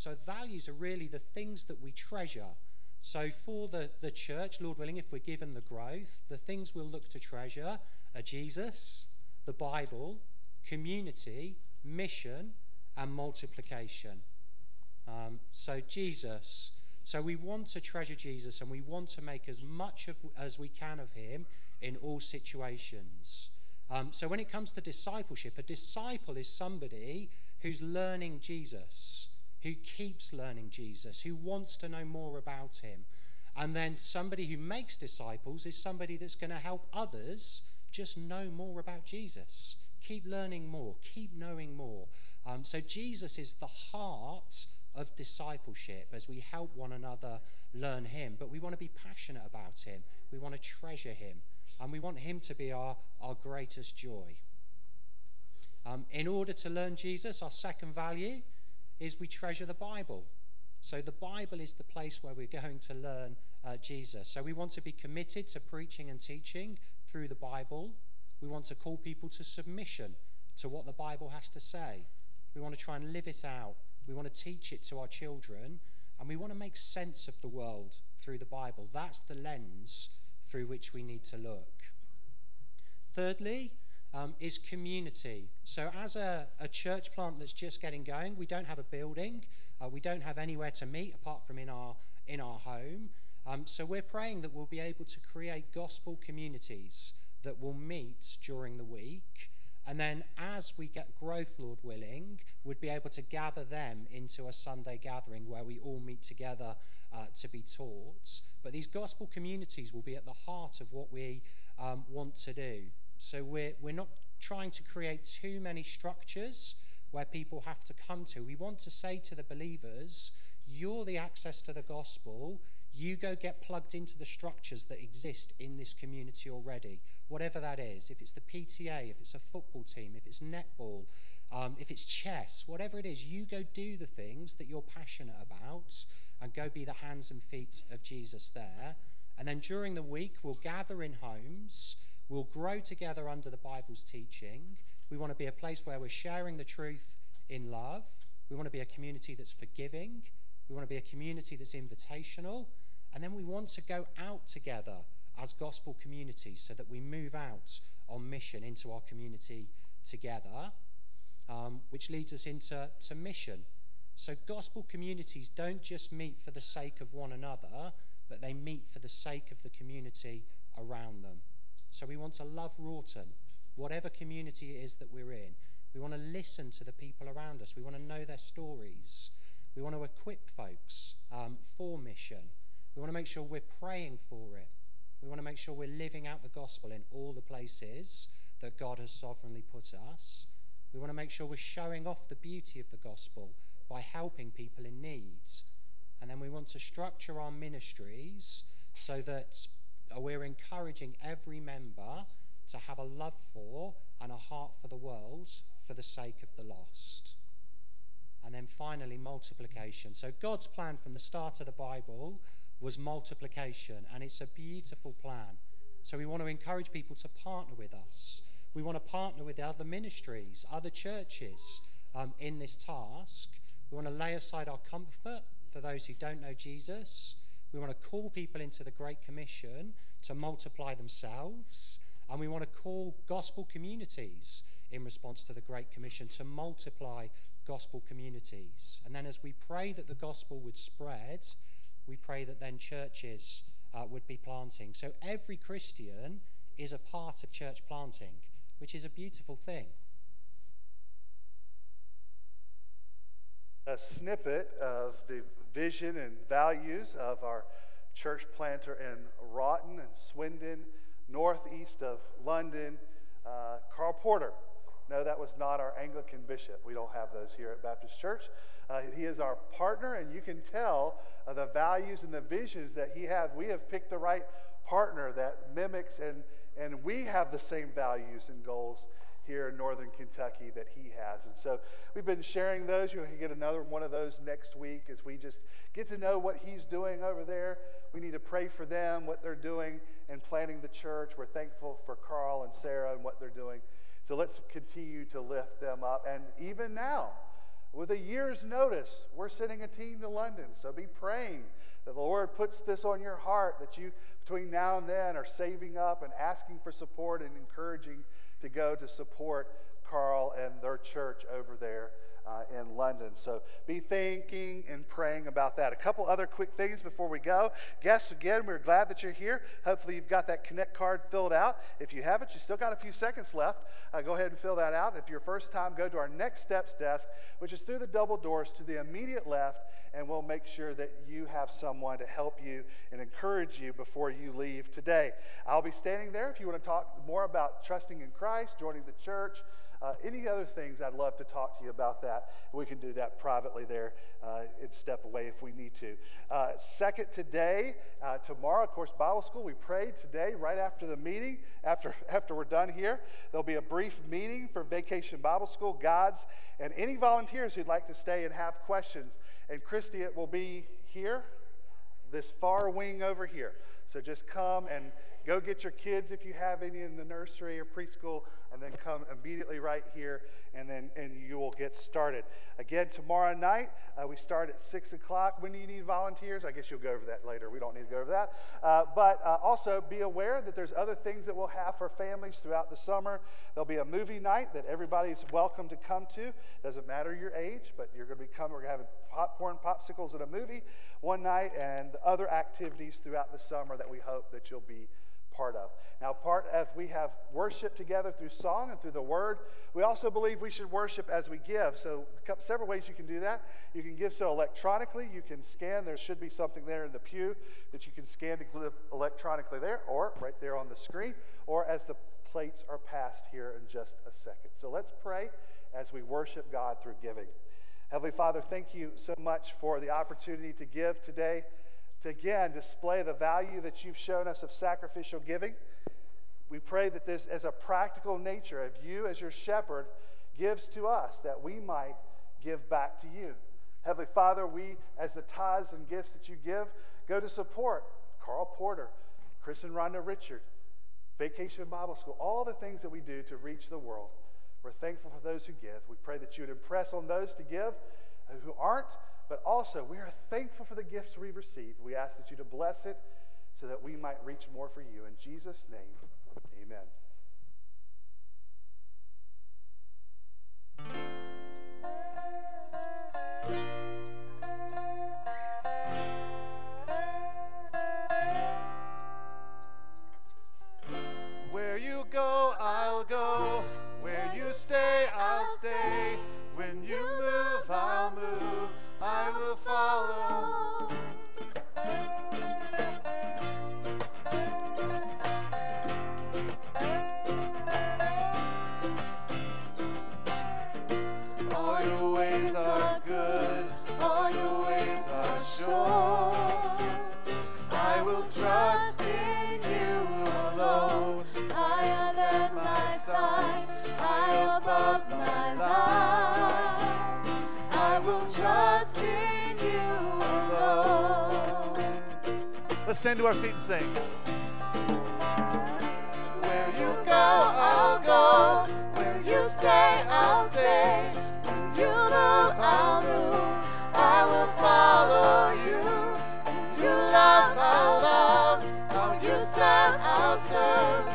[0.02, 2.56] So, values are really the things that we treasure.
[3.04, 6.86] So, for the, the church, Lord willing, if we're given the growth, the things we'll
[6.86, 7.78] look to treasure
[8.16, 9.06] are Jesus,
[9.46, 10.18] the Bible,
[10.66, 12.54] community, mission,
[12.98, 14.24] and multiplication.
[15.08, 16.72] Um, so, Jesus.
[17.04, 20.58] So, we want to treasure Jesus and we want to make as much of, as
[20.58, 21.46] we can of him
[21.80, 23.52] in all situations.
[23.92, 27.30] Um, so, when it comes to discipleship, a disciple is somebody
[27.62, 29.21] who's learning Jesus,
[29.64, 33.06] who keeps learning Jesus, who wants to know more about him.
[33.56, 37.62] And then somebody who makes disciples is somebody that's going to help others
[37.92, 39.76] just know more about Jesus.
[40.02, 42.08] Keep learning more, keep knowing more.
[42.46, 44.66] Um, so, Jesus is the heart
[44.96, 47.40] of discipleship as we help one another
[47.74, 48.36] learn Him.
[48.40, 50.02] But we want to be passionate about Him,
[50.32, 51.42] we want to treasure Him,
[51.80, 54.38] and we want Him to be our, our greatest joy.
[55.86, 58.42] Um, in order to learn Jesus, our second value
[59.02, 60.24] is we treasure the Bible.
[60.80, 64.30] So the Bible is the place where we're going to learn uh, Jesus.
[64.30, 67.90] So we want to be committed to preaching and teaching through the Bible.
[68.42, 70.16] We want to call people to submission
[70.58, 72.06] to what the Bible has to say.
[72.56, 73.76] We want to try and live it out.
[74.08, 75.80] We want to teach it to our children.
[76.20, 78.88] And we want to make sense of the world through the Bible.
[78.94, 80.10] That's the lens
[80.48, 81.84] through which we need to look.
[83.14, 83.72] Thirdly,
[84.14, 85.50] um, is community.
[85.64, 89.44] So, as a, a, church plant that's just getting going, we don't have a building,
[89.82, 91.96] uh, we don't have anywhere to meet apart from in our
[92.28, 93.10] in our home.
[93.48, 97.14] Um, so, we're praying that we'll be able to create gospel communities
[97.44, 99.50] that will meet during the week.
[99.88, 104.48] And then, as we get growth, Lord willing, we'd be able to gather them into
[104.48, 106.76] a Sunday gathering where we all meet together
[107.14, 108.42] uh, to be taught.
[108.62, 111.42] But these gospel communities will be at the heart of what we
[111.80, 112.84] um, want to do.
[113.22, 116.76] So we're, we're not trying to create too many structures
[117.12, 118.42] where people have to come to.
[118.42, 120.32] We want to say to the believers,
[120.68, 122.60] you're the access to the gospel.
[122.94, 127.80] You go get plugged into the structures that exist in this community already, whatever that
[127.80, 128.10] is.
[128.10, 131.06] If it's the PTA, if it's a football team, if it's netball,
[131.52, 135.36] um, if it's chess, whatever it is, you go do the things that you're passionate
[135.44, 136.06] about
[136.42, 138.96] and go be the hands and feet of Jesus there.
[139.38, 141.98] And then during the week, we'll gather in homes
[142.32, 144.62] We'll grow together under the Bible's teaching.
[145.10, 147.18] We want to be a place where we're sharing the truth
[147.50, 148.06] in love.
[148.50, 150.22] We want to be a community that's forgiving.
[150.70, 152.68] We want to be a community that's invitational.
[153.14, 154.96] And then we want to go out together
[155.42, 159.68] as gospel communities so that we move out on mission into our community
[160.10, 160.72] together,
[161.50, 163.60] um, which leads us into to mission.
[164.16, 167.92] So, gospel communities don't just meet for the sake of one another,
[168.30, 170.46] but they meet for the sake of the community
[170.78, 171.42] around them.
[171.92, 173.28] So we want to love Wroughton,
[173.76, 175.56] whatever community it is that we're in.
[175.94, 177.76] We want to listen to the people around us.
[177.76, 179.30] We want to know their stories.
[179.76, 182.50] We want to equip folks um, for mission.
[182.96, 184.68] We want to make sure we're praying for it.
[185.22, 188.30] We want to make sure we're living out the gospel in all the places
[188.62, 190.48] that God has sovereignly put us.
[190.94, 193.52] We want to make sure we're showing off the beauty of the gospel
[193.90, 195.64] by helping people in needs.
[196.22, 198.64] And then we want to structure our ministries
[198.94, 199.68] so that
[200.20, 202.26] we're encouraging every member
[202.68, 205.50] to have a love for and a heart for the world
[205.86, 207.36] for the sake of the lost.
[208.46, 210.14] And then finally, multiplication.
[210.14, 212.40] So, God's plan from the start of the Bible
[212.80, 215.58] was multiplication, and it's a beautiful plan.
[216.02, 218.42] So, we want to encourage people to partner with us.
[218.74, 221.82] We want to partner with other ministries, other churches
[222.16, 223.50] um, in this task.
[223.92, 227.36] We want to lay aside our comfort for those who don't know Jesus.
[227.74, 229.94] We want to call people into the Great Commission
[230.24, 232.00] to multiply themselves.
[232.30, 237.28] And we want to call gospel communities in response to the Great Commission to multiply
[237.68, 239.02] gospel communities.
[239.06, 241.46] And then as we pray that the gospel would spread,
[242.08, 244.94] we pray that then churches uh, would be planting.
[244.94, 246.42] So every Christian
[246.78, 248.34] is a part of church planting,
[248.80, 249.86] which is a beautiful thing.
[253.88, 255.42] A snippet of the
[255.74, 257.66] vision and values of our
[258.14, 259.18] church planter in
[259.52, 260.80] Wroughton and Swindon,
[261.28, 262.98] northeast of London,
[263.46, 264.52] uh, Carl Porter.
[265.10, 266.80] No, that was not our Anglican bishop.
[266.86, 268.44] We don't have those here at Baptist Church.
[268.90, 272.94] Uh, he is our partner, and you can tell uh, the values and the visions
[272.94, 273.50] that he has.
[273.56, 274.44] We have picked the right
[274.86, 276.44] partner that mimics, and,
[276.80, 279.04] and we have the same values and goals
[279.46, 281.46] here in northern Kentucky that he has.
[281.46, 281.80] And so
[282.16, 283.14] we've been sharing those.
[283.14, 285.62] You'll get another one of those next week as we just
[285.94, 287.80] get to know what he's doing over there.
[288.14, 290.00] We need to pray for them, what they're doing,
[290.30, 291.32] and planning the church.
[291.38, 293.82] We're thankful for Carl and Sarah and what they're doing.
[294.24, 296.26] So let's continue to lift them up.
[296.30, 297.30] And even now,
[297.94, 300.66] with a year's notice, we're sending a team to London.
[300.82, 301.64] So be praying
[302.06, 304.12] that the Lord puts this on your heart, that you,
[304.44, 308.24] between now and then, are saving up and asking for support and encouraging
[308.62, 309.68] to go to support
[310.12, 312.12] Carl and their church over there
[312.46, 313.30] uh, in London.
[313.36, 315.94] So be thinking and praying about that.
[315.94, 317.72] A couple other quick things before we go.
[318.04, 319.62] Guests, again, we're glad that you're here.
[319.86, 321.78] Hopefully, you've got that Connect card filled out.
[322.00, 323.84] If you haven't, you still got a few seconds left.
[324.14, 325.16] Uh, go ahead and fill that out.
[325.18, 327.28] If you're first time, go to our next steps desk,
[327.60, 331.12] which is through the double doors to the immediate left, and we'll make sure that
[331.30, 335.32] you have someone to help you and encourage you before you leave today.
[335.66, 339.04] I'll be standing there if you want to talk more about trusting in Christ, joining
[339.04, 339.60] the church.
[340.02, 342.46] Uh, any other things, I'd love to talk to you about that.
[342.74, 344.14] We can do that privately there
[344.44, 346.14] uh, and step away if we need to.
[346.50, 349.62] Uh, second, today, uh, tomorrow, of course, Bible school.
[349.64, 353.20] We prayed today right after the meeting, after, after we're done here.
[353.52, 356.48] There'll be a brief meeting for Vacation Bible School, God's,
[356.80, 359.38] and any volunteers who'd like to stay and have questions.
[359.70, 361.44] And Christy, it will be here,
[362.32, 363.74] this far wing over here.
[364.08, 365.12] So just come and
[365.46, 368.42] Go get your kids if you have any in the nursery or preschool,
[368.72, 370.44] and then come immediately right here,
[370.76, 372.44] and then and you will get started.
[372.78, 375.62] Again, tomorrow night uh, we start at six o'clock.
[375.62, 376.64] When do you need volunteers?
[376.64, 377.70] I guess you'll go over that later.
[377.70, 378.54] We don't need to go over that.
[378.84, 382.58] Uh, but uh, also be aware that there's other things that we'll have for families
[382.58, 383.42] throughout the summer.
[383.74, 386.54] There'll be a movie night that everybody's welcome to come to.
[386.84, 388.74] Doesn't matter your age, but you're going to be coming.
[388.74, 390.84] We're going to have popcorn, popsicles, and a movie
[391.22, 395.08] one night, and other activities throughout the summer that we hope that you'll be
[395.56, 395.90] part of.
[396.22, 399.60] Now, part of we have worship together through song and through the word.
[399.94, 401.98] We also believe we should worship as we give.
[401.98, 402.26] So,
[402.60, 403.64] several ways you can do that.
[403.94, 405.28] You can give so electronically.
[405.34, 406.06] You can scan.
[406.06, 407.56] There should be something there in the pew
[407.92, 411.34] that you can scan to give electronically there, or right there on the screen,
[411.66, 412.16] or as the
[412.52, 414.72] plates are passed here in just a second.
[414.80, 415.50] So, let's pray
[415.94, 417.48] as we worship God through giving.
[418.10, 421.64] Heavenly Father, thank you so much for the opportunity to give today
[422.22, 425.74] to again display the value that you've shown us of sacrificial giving.
[426.70, 430.06] We pray that this, as a practical nature of you as your shepherd,
[430.58, 432.16] gives to us that we might
[432.64, 433.54] give back to you.
[434.04, 436.88] Heavenly Father, we, as the tithes and gifts that you give,
[437.28, 438.04] go to support
[438.44, 439.10] Carl Porter,
[439.62, 440.62] Chris and Rhonda Richard,
[441.38, 444.30] Vacation Bible School, all the things that we do to reach the world.
[444.84, 446.02] We're thankful for those who give.
[446.10, 447.94] We pray that you would impress on those to give
[448.66, 449.08] who aren't,
[449.52, 452.00] but also, we are thankful for the gifts we've received.
[452.02, 453.18] We ask that you to bless it
[453.78, 455.26] so that we might reach more for you.
[455.28, 456.00] In Jesus' name,
[456.82, 457.00] amen.
[471.72, 473.84] Where you go, I'll go.
[474.22, 476.38] Where you stay, I'll stay.
[476.76, 477.71] When you move,
[513.22, 514.04] stand to our feet and sing.
[516.62, 518.92] Where you go, I'll go.
[519.14, 521.32] Where you stay, I'll stay.
[521.64, 523.86] When you move, I'll move.
[524.16, 526.02] I will follow you.
[526.66, 528.84] When you love, I'll love.
[529.12, 531.31] How you serve, I'll serve.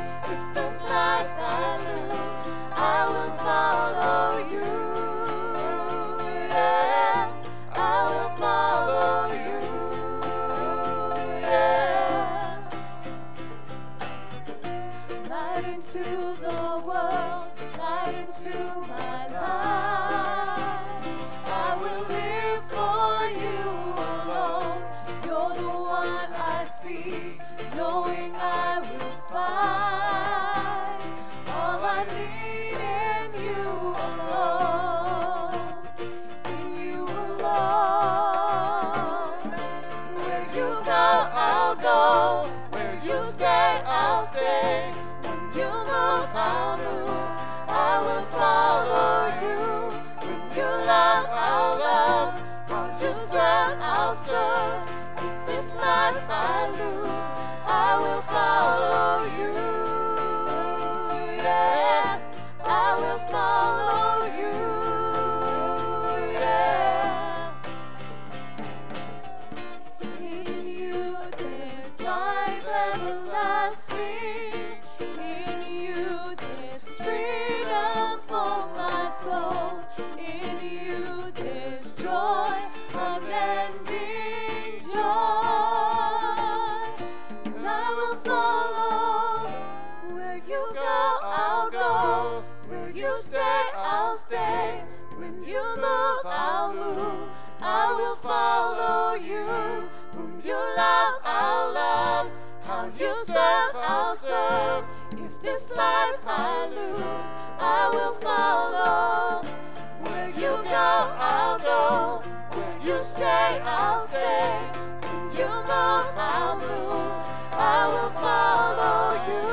[113.47, 114.71] stay, I'll stay.
[115.03, 117.13] When you move, I'll move.
[117.53, 119.47] I will follow you.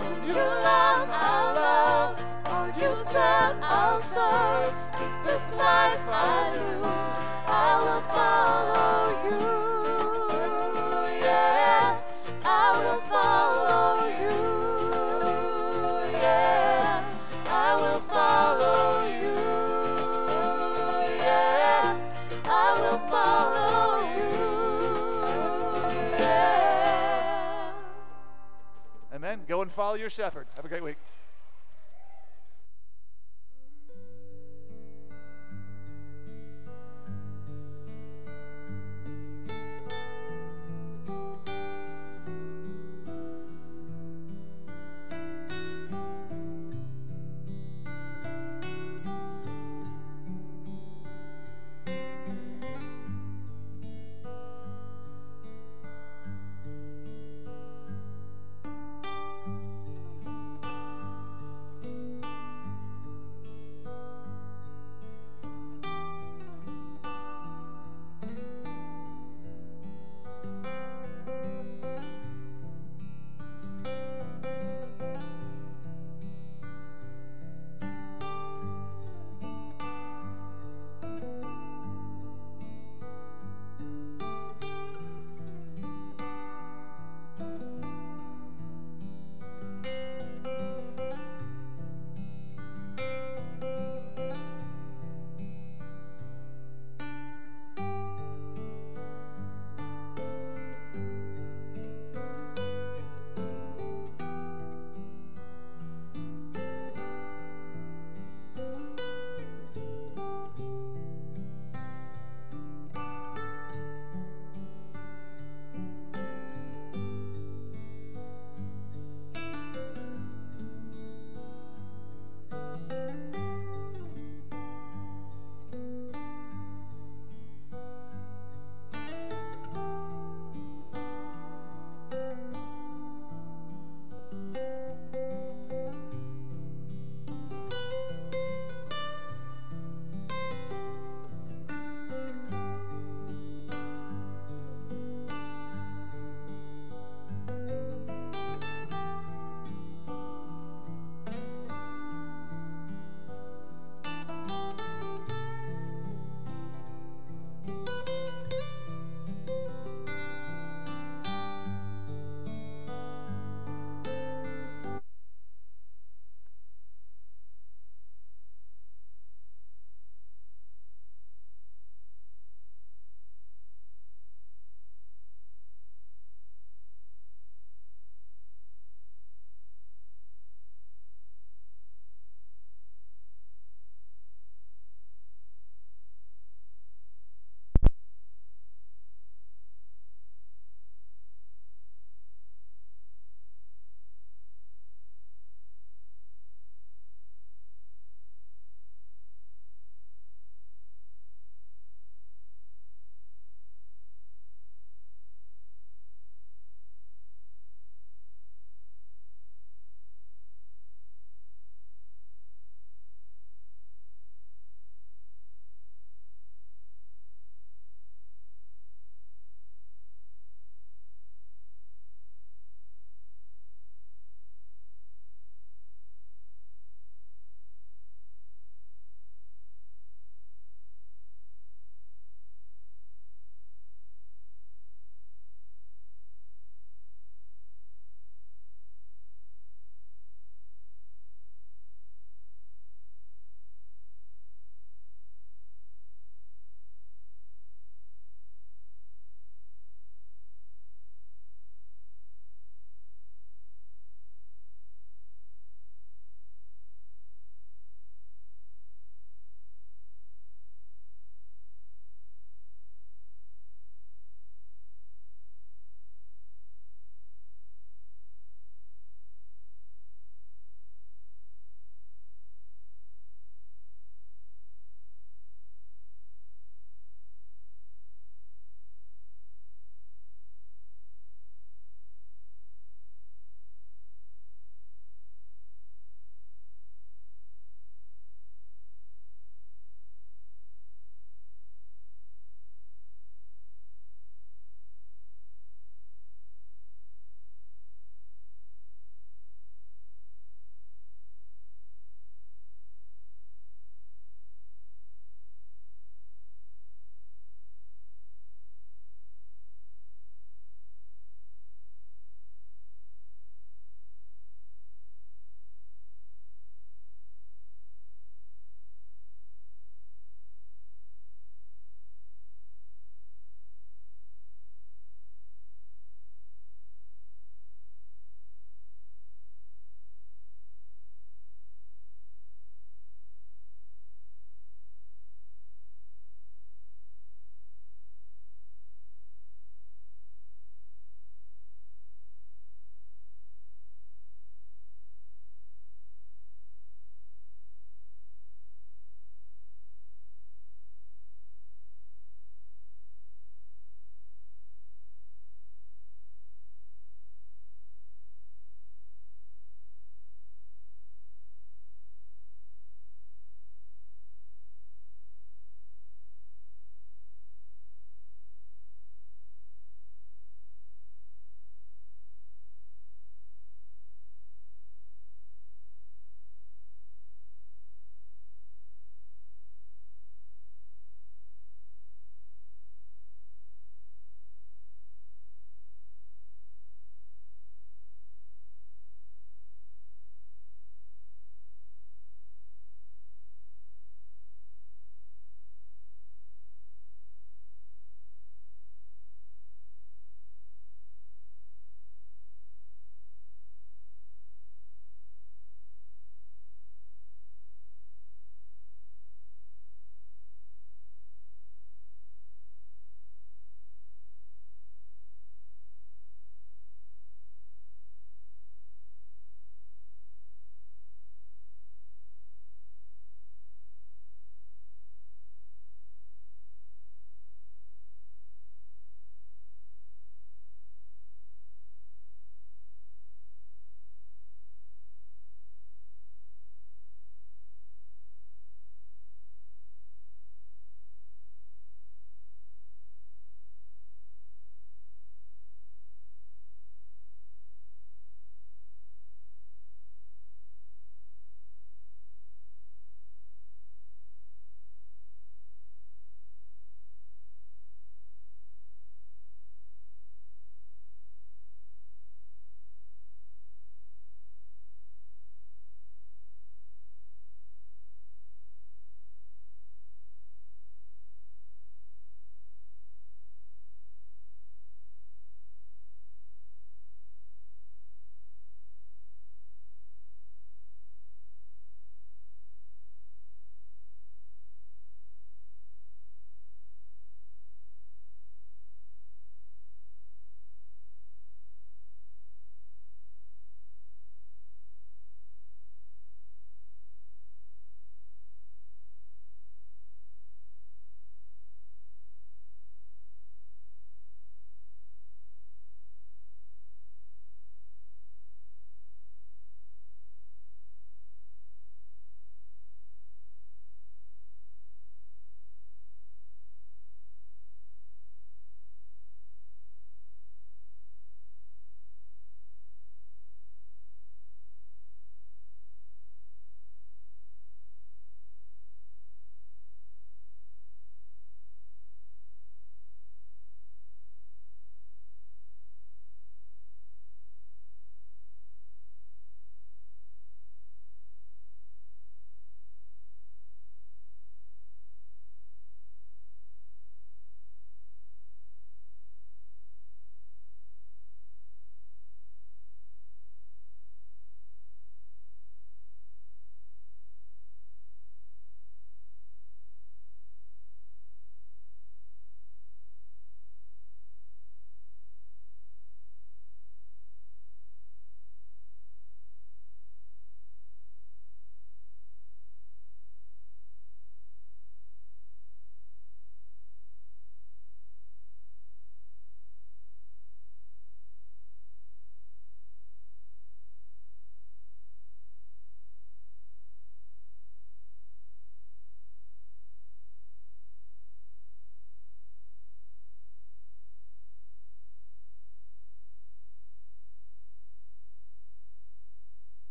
[0.00, 2.24] When you love, I'll love.
[2.46, 4.74] All you serve, I'll serve.
[4.94, 9.59] If this life I lose, I will follow you.
[29.80, 30.46] Follow your shepherd.
[30.56, 30.98] Have a great week.